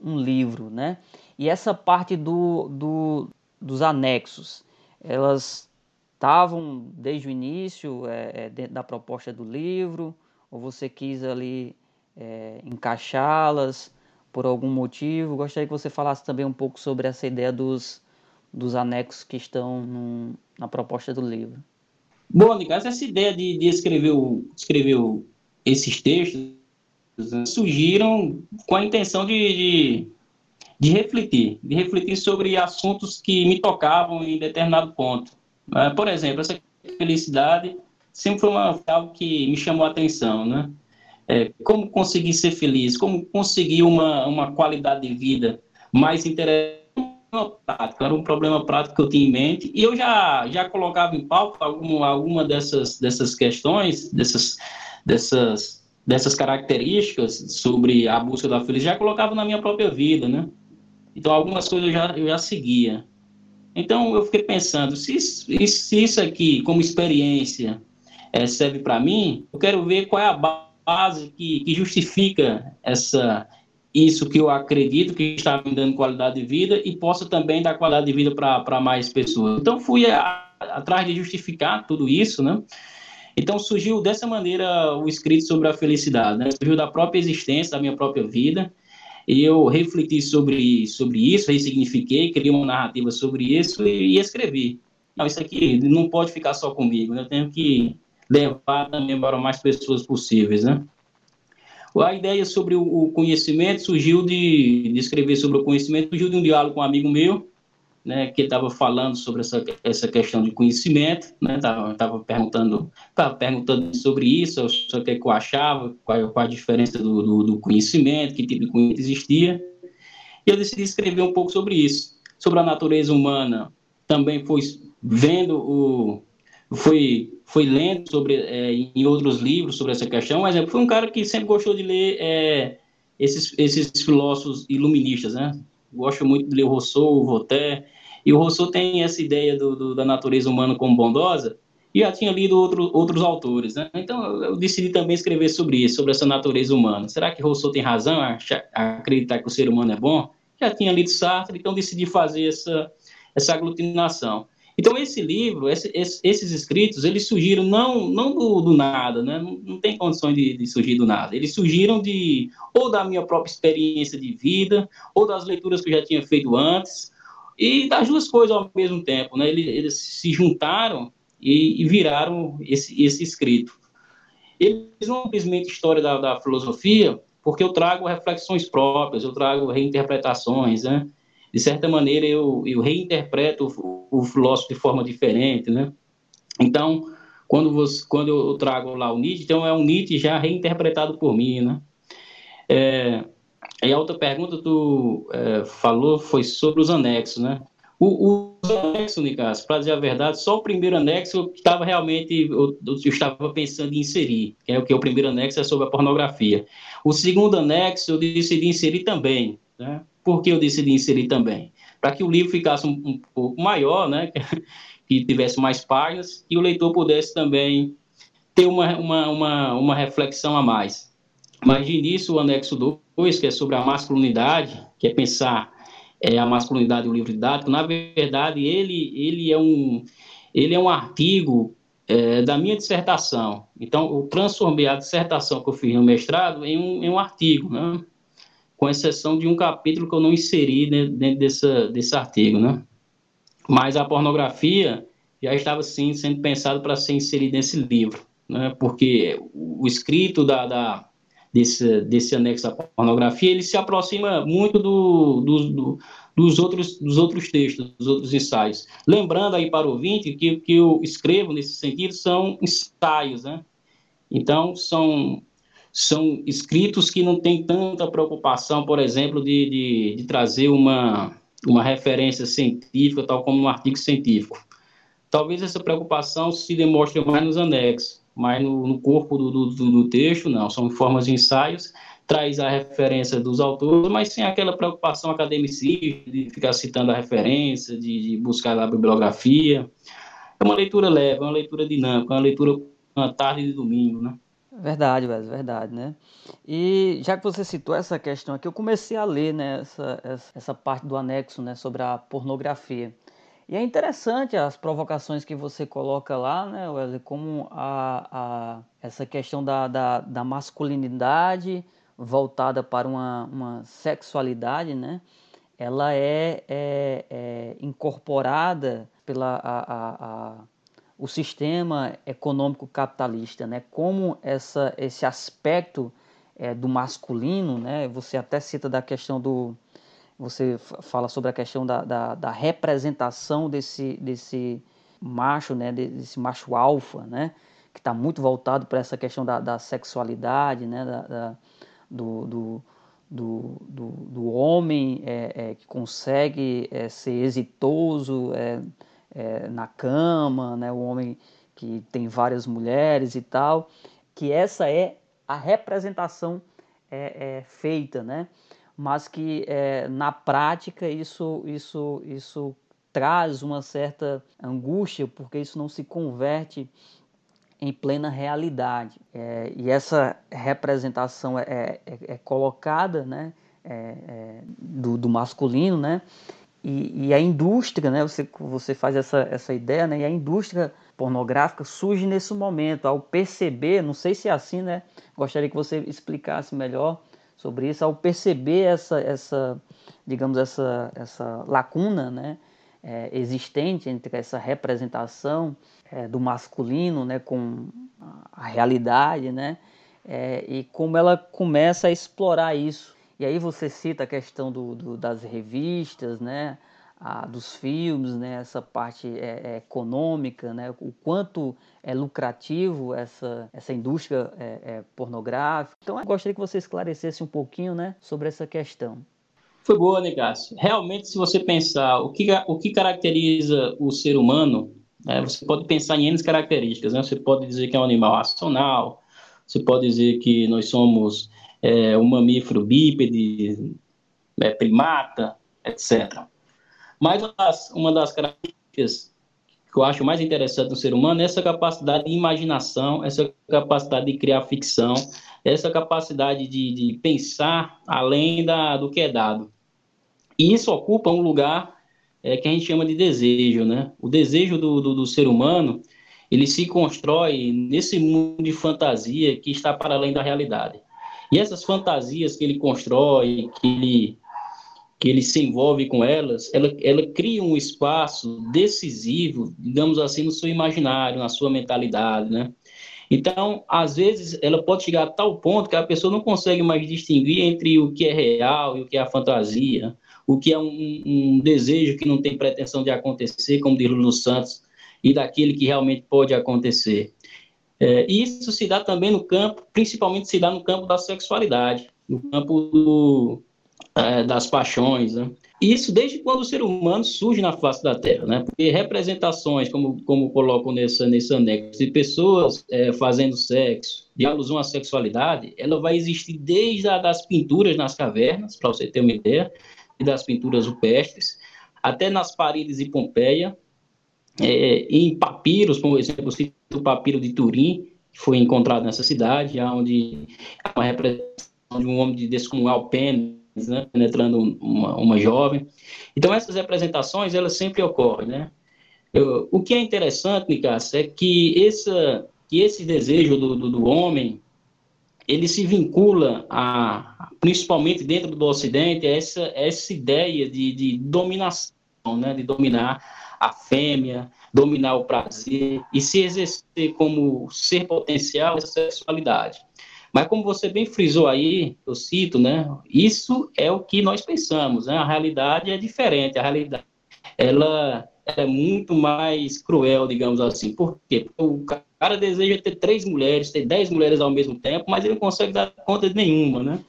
[0.00, 0.98] um livro, né?
[1.38, 3.28] E essa parte do, do
[3.60, 4.64] dos anexos,
[5.02, 5.68] elas
[6.16, 10.14] estavam desde o início é, dentro da proposta do livro,
[10.50, 11.76] ou você quis ali
[12.16, 13.94] é, encaixá-las?
[14.36, 15.34] por algum motivo.
[15.34, 18.02] Gostaria que você falasse também um pouco sobre essa ideia dos,
[18.52, 21.64] dos anexos que estão no, na proposta do livro.
[22.28, 25.24] Bom, Nicasso, essa ideia de, de escrever, o, escrever o,
[25.64, 26.50] esses textos
[27.16, 30.06] né, surgiram com a intenção de, de,
[30.78, 35.32] de, refletir, de refletir sobre assuntos que me tocavam em determinado ponto.
[35.94, 36.58] Por exemplo, essa
[36.98, 37.76] felicidade
[38.12, 40.70] sempre foi uma, algo que me chamou a atenção, né?
[41.28, 45.60] É, como conseguir ser feliz, como conseguir uma, uma qualidade de vida
[45.92, 46.76] mais interessante
[48.00, 51.26] era um problema prático que eu tinha em mente, e eu já, já colocava em
[51.26, 54.56] pauta alguma, alguma dessas, dessas questões, dessas,
[55.04, 60.48] dessas, dessas características sobre a busca da felicidade, já colocava na minha própria vida, né?
[61.14, 63.04] Então, algumas coisas eu já, eu já seguia.
[63.76, 67.82] Então, eu fiquei pensando, se, se isso aqui, como experiência,
[68.32, 73.46] é, serve para mim, eu quero ver qual é a base que, que justifica essa,
[73.94, 77.78] isso que eu acredito que está me dando qualidade de vida e possa também dar
[77.78, 79.60] qualidade de vida para mais pessoas.
[79.60, 82.62] Então fui a, atrás de justificar tudo isso, né?
[83.36, 86.50] Então surgiu dessa maneira o escrito sobre a felicidade, né?
[86.50, 88.72] Surgiu da própria existência, da minha própria vida.
[89.26, 94.80] Eu refleti sobre, sobre isso, ressignifiquei, criei uma narrativa sobre isso e, e escrevi.
[95.16, 97.22] Não, isso aqui não pode ficar só comigo, né?
[97.22, 97.96] Eu tenho que
[98.30, 100.84] levar também para mais pessoas possíveis, né?
[101.98, 106.42] A ideia sobre o conhecimento surgiu de, de escrever sobre o conhecimento, surgiu de um
[106.42, 107.48] diálogo com um amigo meu,
[108.06, 113.94] né, que estava falando sobre essa, essa questão de conhecimento, né, estava perguntando, tava perguntando
[113.96, 118.34] sobre isso, sobre o que eu achava, qual, qual a diferença do, do, do, conhecimento,
[118.34, 119.60] que tipo de conhecimento existia,
[120.46, 123.72] e eu decidi escrever um pouco sobre isso, sobre a natureza humana,
[124.06, 124.60] também foi
[125.02, 126.22] vendo o,
[126.72, 131.10] foi foi lendo sobre é, em outros livros sobre essa questão, mas foi um cara
[131.10, 132.78] que sempre gostou de ler é,
[133.18, 135.58] esses, esses filósofos iluministas, né?
[135.92, 137.84] Gosto muito de ler Rousseau, Voltaire,
[138.26, 141.56] e o Rousseau tem essa ideia do, do, da natureza humana como bondosa,
[141.94, 143.88] e já tinha lido outro, outros autores, né?
[143.94, 147.08] Então eu decidi também escrever sobre isso, sobre essa natureza humana.
[147.08, 148.36] Será que Rousseau tem razão a,
[148.74, 150.28] a acreditar que o ser humano é bom?
[150.60, 152.90] Já tinha lido Sartre, então decidi fazer essa,
[153.34, 154.46] essa aglutinação.
[154.78, 159.38] Então, esse livro, esse, esses escritos, eles surgiram não, não do, do nada, né?
[159.38, 161.34] não, não tem condições de, de, surgir do nada.
[161.34, 165.98] Eles surgiram de ou da minha própria experiência de vida, ou das leituras que eu
[165.98, 167.10] já tinha feito antes,
[167.58, 169.36] e das duas coisas ao mesmo tempo.
[169.36, 169.48] Né?
[169.48, 173.72] Eles, eles se juntaram e, e, viraram esse, esse escrito.
[174.58, 180.84] Eles não simplesmente história da, da filosofia, porque eu trago reflexões próprias, eu trago reinterpretações,
[180.84, 181.06] né?
[181.56, 185.90] de certa maneira, eu, eu reinterpreto o, o filósofo de forma diferente, né?
[186.60, 187.10] Então,
[187.48, 191.34] quando, você, quando eu trago lá o Nietzsche, então é um Nietzsche já reinterpretado por
[191.34, 191.80] mim, né?
[192.68, 193.24] É,
[193.82, 197.60] e a outra pergunta tu é, falou foi sobre os anexos, né?
[197.98, 202.48] O, os anexos, Nicas, para dizer a verdade, só o primeiro anexo que estava realmente,
[202.50, 205.86] eu, eu, estava pensando em inserir, que é o que o primeiro anexo é sobre
[205.86, 206.66] a pornografia.
[207.04, 210.02] O segundo anexo eu decidi inserir também, né?
[210.22, 211.72] Por que eu decidi inserir também?
[212.00, 214.30] Para que o livro ficasse um, um pouco maior, né?
[215.08, 217.96] que tivesse mais páginas e o leitor pudesse também
[218.54, 221.14] ter uma, uma, uma, uma reflexão a mais.
[221.64, 222.76] Mas de início, o anexo
[223.16, 225.72] 2, que é sobre a masculinidade, que é pensar
[226.20, 230.04] é, a masculinidade e o livro didático, na verdade, ele, ele, é, um,
[230.54, 231.74] ele é um artigo
[232.06, 233.66] é, da minha dissertação.
[233.78, 237.70] Então, eu transformei a dissertação que eu fiz no mestrado em um, em um artigo,
[237.70, 238.00] né?
[238.76, 242.82] com exceção de um capítulo que eu não inseri dentro dessa, desse artigo, né?
[243.68, 245.06] Mas a pornografia
[245.42, 248.74] já estava, sim, sendo pensado para ser inserida nesse livro, né?
[248.78, 251.05] Porque o escrito da, da,
[251.56, 255.98] desse, desse anexo à pornografia, ele se aproxima muito do, do, do,
[256.36, 258.86] dos, outros, dos outros textos, dos outros ensaios.
[259.08, 263.64] Lembrando aí para o ouvinte que o que eu escrevo nesse sentido são ensaios, né?
[264.30, 265.42] Então, são
[265.90, 271.34] são escritos que não têm tanta preocupação, por exemplo, de, de, de, trazer uma,
[271.66, 274.62] uma referência científica, tal como um artigo científico.
[275.30, 280.08] Talvez essa preocupação se demonstre mais nos anexos, mas no, no corpo do, do, do,
[280.10, 280.68] texto, não.
[280.68, 281.92] São formas de ensaios,
[282.26, 287.98] traz a referência dos autores, mas sem aquela preocupação academicista de ficar citando a referência,
[287.98, 289.90] de, de buscar a bibliografia.
[290.60, 292.76] É uma leitura leve, é uma leitura dinâmica, é uma leitura
[293.16, 294.38] uma tarde de domingo, né?
[294.78, 296.14] Verdade, Wes, verdade, né?
[296.68, 300.20] E já que você citou essa questão aqui, eu comecei a ler né, essa,
[300.54, 303.14] essa parte do anexo né, sobre a pornografia.
[303.68, 309.26] E é interessante as provocações que você coloca lá, né, Wesley, como a, a, essa
[309.26, 311.84] questão da, da, da masculinidade
[312.16, 315.20] voltada para uma, uma sexualidade, né?
[315.76, 320.54] Ela é, é, é incorporada pela a, a,
[321.18, 323.82] o sistema econômico capitalista, né?
[323.90, 326.12] Como essa, esse aspecto
[326.54, 328.06] é, do masculino, né?
[328.08, 329.76] Você até cita da questão do,
[330.38, 334.82] você fala sobre a questão da, da, da representação desse, desse,
[335.20, 337.54] macho, né, desse macho alfa, né,
[337.92, 341.56] que está muito voltado para essa questão da, da sexualidade, né, da, da
[342.08, 342.84] do, do,
[343.28, 348.80] do, do, do, homem é, é, que consegue é, ser exitoso é,
[349.34, 351.36] é, na cama, né, o homem
[351.74, 353.90] que tem várias mulheres e tal,
[354.34, 355.18] que essa é
[355.48, 356.62] a representação
[357.10, 358.46] é, feita, né,
[358.96, 359.66] mas que
[360.10, 362.74] na prática isso, isso, isso
[363.12, 366.86] traz uma certa angústia, porque isso não se converte
[367.80, 369.18] em plena realidade.
[369.32, 371.64] É, e essa representação é,
[372.04, 373.52] é, é colocada né,
[373.84, 376.22] é, é, do, do, masculino, né,
[376.84, 380.92] e, e, a indústria, né, você, você faz essa, essa ideia, né, e a indústria
[381.16, 385.02] pornográfica surge nesse momento, ao perceber, não sei se é assim, né,
[385.36, 387.22] gostaria que você explicasse melhor
[387.56, 389.80] sobre isso, ao perceber essa, essa
[390.26, 392.58] digamos, essa, essa lacuna, né,
[393.02, 395.76] é, existente entre essa representação
[396.10, 397.88] é, do masculino né, com
[398.52, 399.78] a realidade, né,
[400.26, 403.14] é, e como ela começa a explorar isso.
[403.38, 406.78] E aí você cita a questão do, do das revistas, né,
[407.18, 413.68] a, dos filmes, né, essa parte é, é econômica, né, o quanto é lucrativo essa,
[413.72, 415.96] essa indústria é, é, pornográfica.
[416.02, 419.18] Então eu gostaria que você esclarecesse um pouquinho né, sobre essa questão.
[419.82, 420.76] Foi boa, Negácio.
[420.78, 424.92] Realmente, se você pensar o que, o que caracteriza o ser humano,
[425.24, 427.12] né, você pode pensar em N características.
[427.12, 427.22] Né?
[427.22, 429.22] Você pode dizer que é um animal racional,
[429.66, 431.50] você pode dizer que nós somos
[431.80, 433.94] é, um mamífero bípede,
[434.60, 436.46] é, primata, etc.
[437.20, 437.42] Mas
[437.92, 439.34] uma das, características
[439.92, 444.26] que eu acho mais interessante no ser humano é essa capacidade de imaginação, essa capacidade
[444.26, 445.14] de criar ficção,
[445.64, 449.72] essa capacidade de, de pensar além da, do que é dado.
[450.58, 451.96] E isso ocupa um lugar
[452.42, 454.12] é, que a gente chama de desejo, né?
[454.20, 456.00] O desejo do, do, do, ser humano,
[456.50, 461.00] ele se constrói nesse mundo de fantasia que está para além da realidade.
[461.50, 464.38] E essas fantasias que ele constrói, que ele,
[465.18, 470.50] que ele se envolve com elas, ela, ela cria um espaço decisivo, digamos assim, no
[470.50, 472.72] seu imaginário, na sua mentalidade, né?
[473.30, 477.08] Então, às vezes, ela pode chegar a tal ponto que a pessoa não consegue mais
[477.08, 480.78] distinguir entre o que é real e o que é a fantasia o que é
[480.78, 484.82] um, um desejo que não tem pretensão de acontecer, como diz Lulu Santos,
[485.22, 487.34] e daquele que realmente pode acontecer.
[487.98, 492.40] É, isso se dá também no campo, principalmente se dá no campo da sexualidade, no
[492.50, 493.62] campo do,
[494.16, 495.34] é, das paixões.
[495.34, 495.50] Né?
[495.80, 498.64] Isso desde quando o ser humano surge na face da Terra, né?
[498.64, 504.78] Porque representações, como, como colocam nesse, nesse anexo, de pessoas é, fazendo sexo, de alusão
[504.78, 509.32] à sexualidade, ela vai existir desde as das pinturas nas cavernas, para você ter uma
[509.32, 509.70] ideia,
[510.18, 511.58] e das pinturas rupestres,
[512.02, 513.76] até nas paredes de Pompeia,
[514.58, 516.50] é, em papiros, por exemplo,
[516.94, 520.46] o papiro de Turim, que foi encontrado nessa cidade, onde
[520.82, 525.86] há uma representação de um homem de descomunal pênis, né, penetrando uma, uma jovem.
[526.36, 528.70] Então, essas representações, elas sempre ocorrem, né?
[529.32, 534.04] Eu, o que é interessante, Nicasso, é que, essa, que esse desejo do, do, do
[534.06, 534.60] homem
[535.46, 541.92] ele se vincula a, principalmente dentro do Ocidente, a essa, essa ideia de, de dominação,
[542.36, 543.22] né, de dominar
[543.60, 549.85] a fêmea, dominar o prazer e se exercer como ser potencial essa sexualidade.
[550.36, 555.06] Mas como você bem frisou aí, eu cito, né, isso é o que nós pensamos,
[555.06, 557.04] né, a realidade é diferente, a realidade
[557.56, 560.94] ela, é muito mais cruel, digamos assim.
[560.94, 561.46] Por quê?
[561.56, 561.86] Porque o
[562.20, 565.72] cara deseja ter três mulheres, ter dez mulheres ao mesmo tempo, mas ele não consegue
[565.72, 567.00] dar conta de nenhuma, né?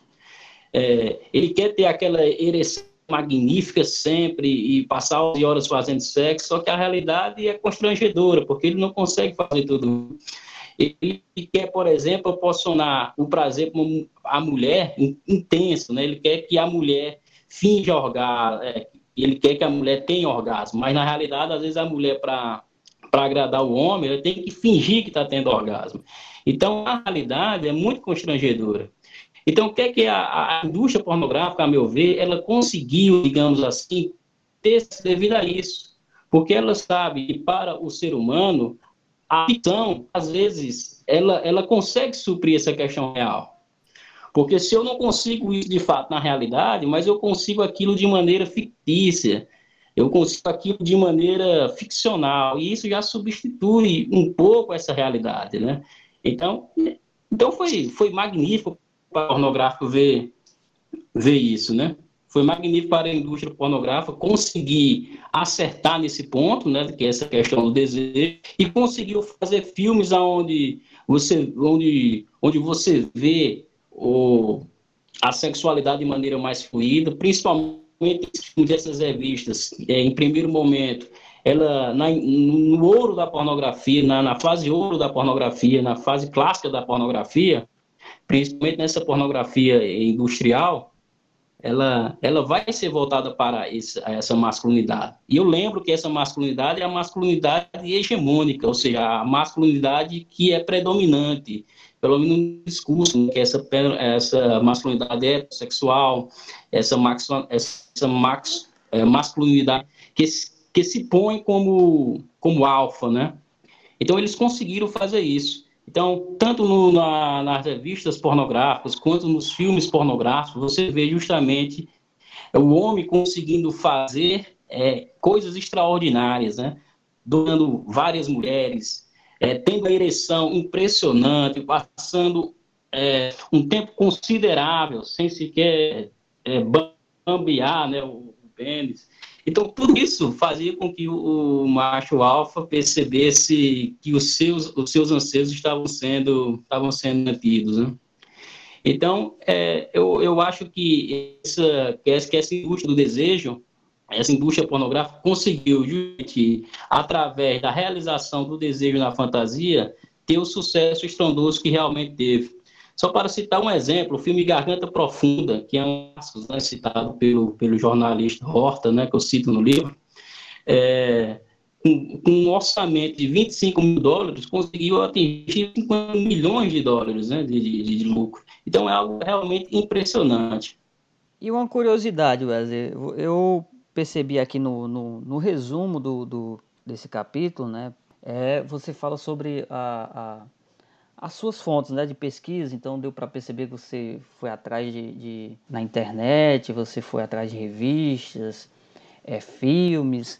[0.72, 6.70] É, ele quer ter aquela ereção magnífica sempre e passar horas fazendo sexo, só que
[6.70, 10.18] a realidade é constrangedora, porque ele não consegue fazer tudo.
[10.78, 13.82] Ele quer, por exemplo, proporcionar o prazer para
[14.26, 14.96] a mulher
[15.28, 16.04] intenso, né?
[16.04, 17.20] Ele quer que a mulher
[17.50, 21.78] finja orgasmo, é, ele quer que a mulher tenha orgasmo, mas na realidade, às vezes
[21.78, 22.64] a mulher, para
[23.12, 26.04] agradar o homem, ela tem que fingir que está tendo orgasmo.
[26.46, 28.92] Então, a realidade é muito constrangedora.
[29.46, 33.64] Então, o que é que a, a, indústria pornográfica, a meu ver, ela conseguiu, digamos
[33.64, 34.14] assim,
[34.62, 35.98] ter devido a isso?
[36.30, 38.78] Porque ela sabe que para o ser humano,
[39.30, 43.58] a ficção, às vezes, ela, ela consegue suprir essa questão real.
[44.34, 48.06] Porque se eu não consigo isso de fato na realidade, mas eu consigo aquilo de
[48.06, 49.48] maneira fictícia,
[49.96, 55.84] eu consigo aquilo de maneira ficcional, e isso já substitui um pouco essa realidade, né?
[56.24, 56.70] Então,
[57.32, 58.78] então foi, foi magnífico
[59.12, 60.32] para o pornográfico ver,
[61.16, 61.96] ver isso, né?
[62.28, 67.64] Foi magnífico para a indústria pornográfica conseguir acertar nesse ponto, né, que é essa questão
[67.64, 74.62] do desejo, e conseguiu fazer filmes onde você, onde, onde você vê o,
[75.22, 77.82] a sexualidade de maneira mais fluida, principalmente
[78.58, 81.08] dessas revistas, é, em primeiro momento,
[81.44, 86.70] ela na, no ouro da pornografia, na, na fase ouro da pornografia, na fase clássica
[86.70, 87.68] da pornografia,
[88.28, 90.94] principalmente nessa pornografia industrial,
[91.62, 95.16] ela, ela vai ser voltada para esse, essa masculinidade.
[95.28, 100.54] E eu lembro que essa masculinidade é a masculinidade hegemônica, ou seja, a masculinidade que
[100.54, 101.66] é predominante,
[102.00, 103.68] pelo menos no discurso, né, que essa,
[104.00, 106.30] essa masculinidade é sexual,
[106.72, 110.26] essa, max, essa max, é, masculinidade que,
[110.72, 113.34] que se põe como, como alfa, né?
[114.00, 115.67] Então, eles conseguiram fazer isso.
[115.88, 121.88] Então, tanto no, na, nas revistas pornográficas quanto nos filmes pornográficos, você vê justamente
[122.54, 126.78] o homem conseguindo fazer é, coisas extraordinárias, né?
[127.26, 129.08] Doando várias mulheres,
[129.40, 132.54] é, tendo a ereção impressionante, passando
[132.92, 136.12] é, um tempo considerável, sem sequer
[136.44, 136.64] é,
[137.26, 139.08] bambear né, o, o pênis.
[139.48, 145.10] Então, tudo isso fazia com que o, macho alfa percebesse que os seus, os seus
[145.10, 147.94] anseios estavam sendo, estavam sendo mantidos, né?
[148.84, 153.64] Então, é, eu, eu acho que essa, que essa, que essa indústria do desejo,
[154.12, 159.96] essa indústria pornográfica conseguiu, justamente, através da realização do desejo na fantasia,
[160.26, 162.57] ter o sucesso estrondoso que realmente teve.
[162.98, 166.16] Só para citar um exemplo, o filme Garganta Profunda, que é um
[166.50, 169.96] né, citado pelo, pelo jornalista Horta, né, que eu cito no livro,
[170.66, 171.40] é,
[171.84, 177.44] com, com, um orçamento de 25 mil dólares, conseguiu atingir 50 milhões de dólares né,
[177.44, 178.44] de, de, de lucro.
[178.66, 180.80] Então é algo realmente impressionante.
[181.40, 187.70] E uma curiosidade, Wesley, eu percebi aqui no, no, no resumo do, do, desse capítulo,
[187.70, 187.94] né,
[188.24, 190.57] é, você fala sobre a, a
[191.20, 195.12] as suas fontes né, de pesquisa, então deu para perceber que você foi atrás de,
[195.14, 198.70] de, na internet, você foi atrás de revistas,
[199.24, 200.40] é, filmes,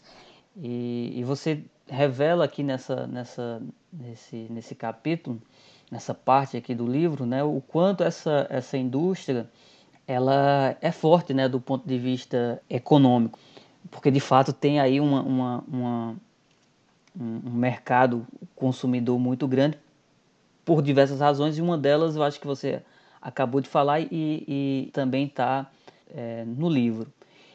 [0.56, 3.60] e, e, você revela aqui nessa, nessa,
[3.92, 5.42] nesse, nesse capítulo,
[5.90, 9.48] nessa parte aqui do livro, né, o quanto essa, essa indústria
[10.06, 13.38] ela é forte né, do ponto de vista econômico,
[13.90, 16.16] porque de fato tem aí uma, uma, uma
[17.20, 18.24] um mercado
[18.54, 19.76] consumidor muito grande
[20.68, 22.82] por diversas razões, e uma delas eu acho que você
[23.22, 25.70] acabou de falar e, e também está
[26.14, 27.10] é, no livro.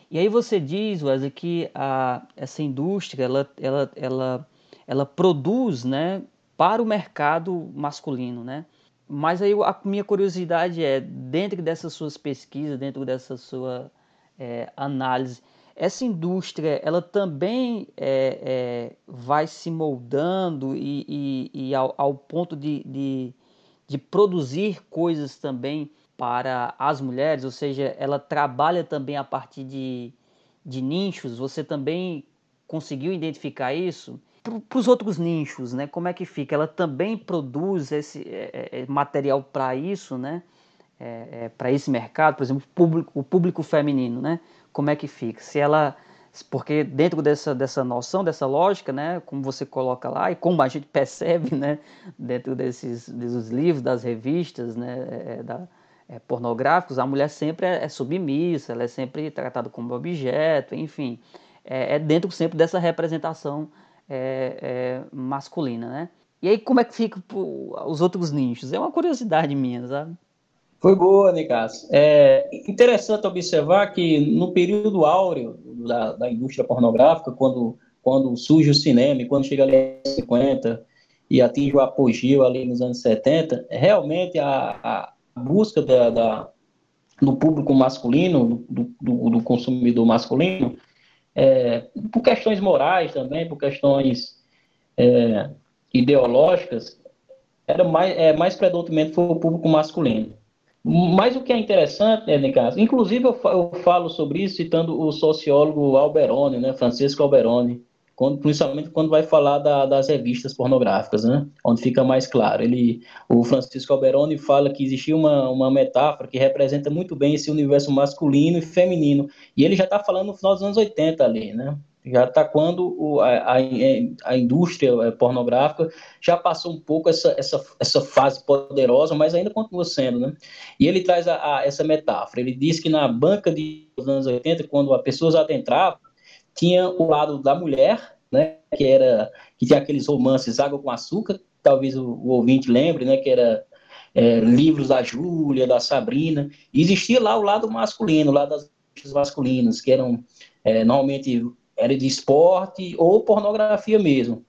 [0.10, 4.48] E aí você diz, Wesley, que a, essa indústria ela, ela, ela,
[4.88, 6.24] ela produz né,
[6.58, 8.66] para o mercado masculino, né?
[9.08, 13.92] Mas aí a minha curiosidade é, dentro dessas suas pesquisas, dentro dessa sua
[14.40, 15.40] é, análise,
[15.76, 22.56] essa indústria ela também é, é, vai se moldando e, e, e ao, ao, ponto
[22.56, 23.34] de, de,
[23.88, 30.14] de, produzir coisas também para as mulheres, ou seja, ela trabalha também a partir de,
[30.64, 31.40] de nichos.
[31.40, 32.24] Você também
[32.68, 34.20] conseguiu identificar isso?
[34.44, 35.88] Para os outros nichos, né?
[35.88, 36.54] Como é que fica?
[36.54, 40.44] Ela também produz esse é, é, é material para isso, né?
[41.00, 44.40] É, para esse mercado, por exemplo, público, o público feminino, né?
[44.74, 45.42] como é que fica.
[45.42, 45.96] Se ela
[46.50, 50.68] porque dentro dessa, dessa noção, dessa lógica, né, como você coloca lá e como a
[50.68, 51.78] gente percebe, né,
[52.18, 55.68] dentro desses, desses livros, das revistas, né, é, é, da,
[56.10, 61.20] é, pornográficos, a mulher sempre é, é, submissa, ela é sempre tratada como objeto, enfim,
[61.64, 63.70] é, é dentro sempre dessa representação
[64.10, 66.10] é, masculina, né.
[66.42, 67.24] E aí como é que fica
[67.86, 68.74] os outros nichos?
[68.74, 70.18] É uma curiosidade minha, sabe?
[70.84, 71.88] Foi boa, Nicasso.
[71.90, 75.58] É interessante observar que no período áureo
[75.88, 80.86] da, da, indústria pornográfica, quando, quando surge o cinema, quando chega ali aos 50
[81.30, 86.50] e atinge o apogeu ali nos anos 70, realmente a, a busca da, da,
[87.22, 90.76] do público masculino, do, do, do consumidor masculino,
[91.34, 94.36] é, por questões morais também, por questões
[94.98, 95.50] é,
[95.94, 97.00] ideológicas,
[97.66, 100.43] era mais, é, mais predominante foi o público masculino.
[100.84, 105.96] Mas o que é interessante, né, inclusive eu, eu falo sobre isso citando o sociólogo
[105.96, 107.82] Alberoni, né, Francisco Alberoni,
[108.16, 112.64] quando, principalmente quando vai falar da, das revistas pornográficas, né, onde fica mais claro.
[112.64, 117.50] Ele, o Francisco Alberoni fala que existia uma, uma metáfora que representa muito bem esse
[117.50, 121.54] universo masculino e feminino, e ele já está falando no final dos anos 80 ali,
[121.54, 123.54] né, Já está quando o, a,
[124.26, 125.90] a, indústria é, pornográfica
[126.20, 130.36] já passou um pouco essa, essa, essa fase poderosa, mas ainda continua sendo, né?
[130.78, 132.42] E ele traz a, a, essa metáfora.
[132.42, 135.98] Ele diz que na banca de, dos anos 80, quando as pessoas adentravam,
[136.54, 138.58] tinha o lado da mulher, né?
[138.76, 143.16] Que era que tinha aqueles romances Água com Açúcar, talvez o, o ouvinte lembre, né?
[143.16, 143.66] Que era
[144.14, 146.50] é, livros da Júlia, da Sabrina.
[146.74, 148.70] E existia lá o lado masculino, o lado das
[149.14, 150.24] masculinas, que eram
[150.64, 151.44] é, normalmente
[151.78, 154.46] era de esporte ou pornografia mesmo.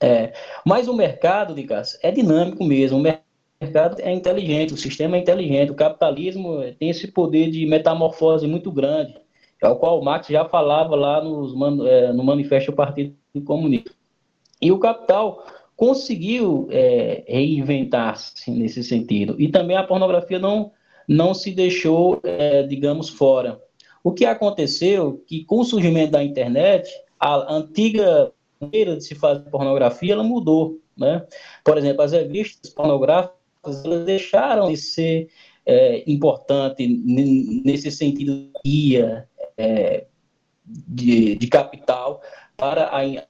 [0.00, 0.32] É,
[0.66, 2.98] mas o mercado, Dicas, é dinâmico mesmo.
[2.98, 5.70] O mercado é inteligente, o sistema é inteligente.
[5.70, 9.14] O capitalismo tem esse poder de metamorfose muito grande,
[9.62, 11.54] é o qual Marx já falava lá nos,
[11.86, 13.14] é, no Manifesto do Partido
[13.44, 13.92] Comunista.
[14.60, 15.44] E o capital
[15.76, 19.34] conseguiu é, reinventar-se nesse sentido.
[19.38, 20.70] E também a pornografia não,
[21.08, 23.60] não se deixou, é, digamos, fora.
[24.04, 26.88] O que aconteceu que com o surgimento da internet,
[27.18, 28.30] a antiga
[28.60, 31.26] maneira de se fazer pornografia, ela mudou, né?
[31.64, 35.30] Por exemplo, as revistas pornográficas elas deixaram de ser
[35.64, 39.26] é, importante nesse sentido guia
[39.56, 40.04] é,
[40.66, 42.20] de, de capital
[42.58, 43.24] para a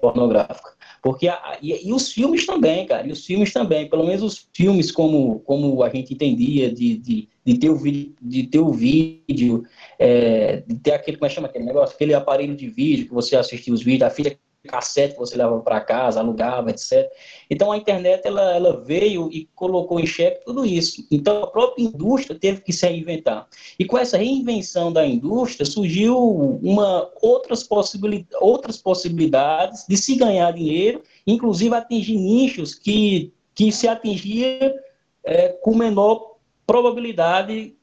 [0.00, 0.73] pornográfica.
[1.04, 4.48] Porque a, e, e, os filmes também, cara, e os filmes também, pelo menos os
[4.54, 8.72] filmes como, como a gente entendia de, de, de ter o vídeo, de ter o
[8.72, 9.66] vídeo
[9.98, 11.94] é, de ter aquele, como é que chama aquele negócio?
[11.94, 14.34] Aquele aparelho de vídeo que você assistia os vídeos, a fita
[14.68, 17.08] cassete que você levava para casa, alugava, etc.
[17.50, 21.06] Então a internet ela, ela veio e colocou em xeque tudo isso.
[21.10, 23.46] Então a própria indústria teve que se reinventar.
[23.78, 26.18] E com essa reinvenção da indústria surgiu
[26.62, 33.86] uma outras possibilidades, outras possibilidades de se ganhar dinheiro, inclusive atingir nichos que que se
[33.86, 34.74] atingia
[35.22, 37.76] é, com menor probabilidade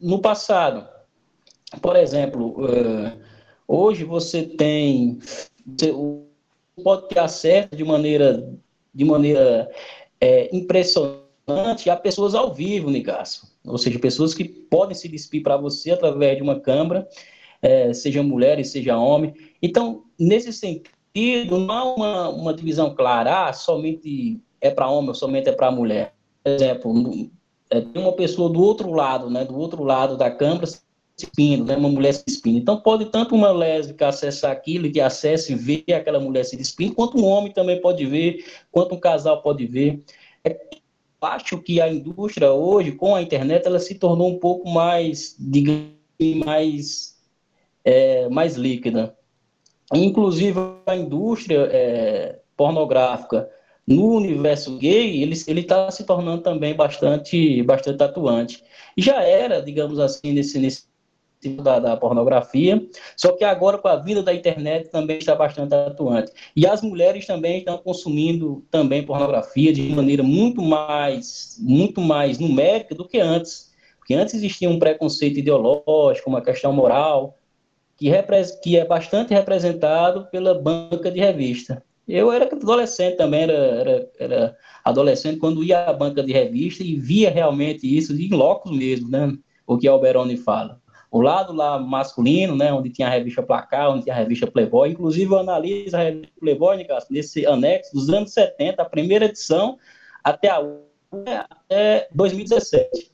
[0.00, 0.86] no passado.
[1.80, 3.18] Por exemplo, uh,
[3.66, 5.18] hoje você tem
[5.66, 5.92] você
[6.82, 8.52] pode ter acesso de maneira,
[8.92, 9.70] de maneira
[10.20, 13.52] é, impressionante a pessoas ao vivo, Nicasso.
[13.64, 17.08] Ou seja, pessoas que podem se despir para você através de uma câmera,
[17.62, 19.34] é, seja mulheres, seja homem.
[19.62, 25.14] Então, nesse sentido, não há uma, uma divisão clara, ah, somente é para homem ou
[25.14, 26.14] somente é para mulher.
[26.42, 27.30] Por exemplo,
[27.70, 30.66] é, tem uma pessoa do outro lado, né, do outro lado da câmera,
[31.16, 32.58] despindo, né, uma mulher se despindo.
[32.58, 36.94] Então, pode tanto uma lésbica acessar aquilo, que acesse e ver aquela mulher se despindo,
[36.94, 40.02] quanto um homem também pode ver, quanto um casal pode ver.
[40.44, 40.58] É,
[41.20, 45.94] acho que a indústria hoje, com a internet, ela se tornou um pouco mais, digamos,
[46.44, 47.16] mais,
[47.84, 49.16] é, mais líquida.
[49.92, 53.48] Inclusive, a indústria é, pornográfica
[53.86, 58.64] no universo gay, ele está se tornando também bastante, bastante atuante.
[58.96, 60.84] Já era, digamos assim, nesse, nesse
[61.48, 62.82] da, da, pornografia,
[63.16, 66.32] só que agora com a vida da internet também está bastante atuante.
[66.54, 72.94] E as mulheres também estão consumindo também pornografia de maneira muito mais, muito mais numérica
[72.94, 73.72] do que antes.
[73.98, 77.38] Porque antes existia um preconceito ideológico, uma questão moral,
[77.96, 78.10] que,
[78.62, 81.82] que é bastante representado pela banca de revista.
[82.06, 86.96] Eu era adolescente também, era, era, era adolescente quando ia à banca de revista e
[86.96, 89.32] via realmente isso, em locos mesmo, né?
[89.66, 90.83] O que Alberoni fala
[91.14, 94.90] o lado lá masculino, né, onde tinha a revista Placar, onde tinha a revista Playboy,
[94.90, 99.78] inclusive eu analiso a revista Playboy, nesse anexo dos anos 70, a primeira edição,
[100.24, 100.60] até, a,
[101.48, 103.12] até 2017.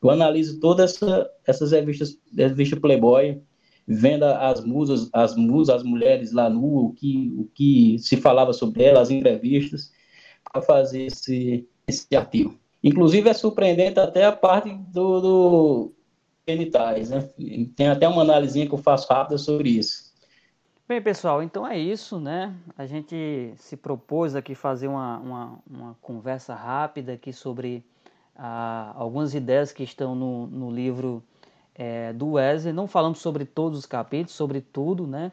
[0.00, 3.42] Eu analiso todas essa, essas revistas, revista Playboy,
[3.84, 8.52] vendo as musas, as musas, as mulheres lá nu, o que, o que se falava
[8.52, 9.90] sobre elas, as entrevistas,
[10.52, 12.56] para fazer esse, esse artigo.
[12.80, 15.94] Inclusive é surpreendente até a parte do, do
[16.50, 17.28] genitais, né?
[17.76, 20.10] Tem até uma análise que eu faço rápida sobre isso.
[20.88, 22.52] Bem, pessoal, então é isso, né?
[22.76, 27.84] A gente se propôs aqui fazer uma, uma, uma conversa rápida aqui sobre
[28.36, 31.22] ah, algumas ideias que estão no, no livro
[31.76, 32.72] é, do Wesley.
[32.72, 35.30] Não falamos sobre todos os capítulos, sobre tudo, né?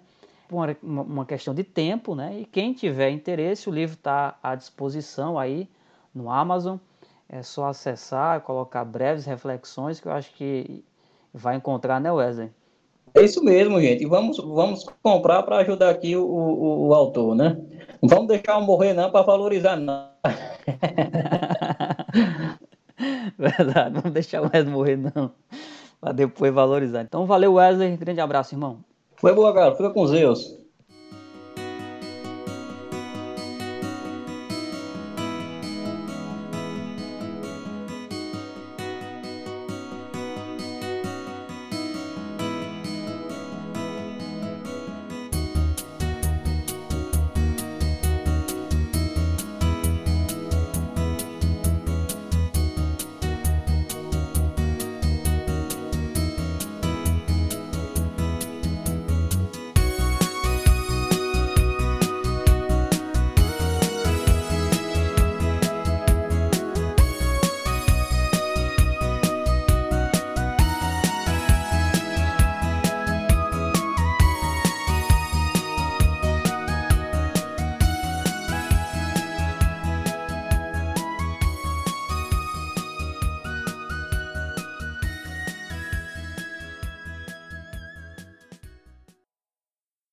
[0.50, 2.42] Uma, uma questão de tempo, né?
[2.42, 5.68] E quem tiver interesse, o livro está à disposição aí
[6.14, 6.78] no Amazon.
[7.28, 10.86] É só acessar, colocar breves reflexões, que eu acho que
[11.38, 12.50] vai encontrar, né, Wesley?
[13.14, 14.06] É isso mesmo, gente.
[14.06, 17.58] Vamos, vamos comprar para ajudar aqui o, o, o, autor, né?
[18.02, 20.08] Não vamos deixar morrer, não, para valorizar, não.
[23.38, 25.32] Verdade, não vamos deixar o Wesley morrer, não.
[26.00, 27.02] Para depois valorizar.
[27.02, 27.98] Então, valeu, Wesley.
[27.98, 28.80] Grande abraço, irmão.
[29.16, 29.76] Foi boa, cara.
[29.76, 30.56] Fica com Deus.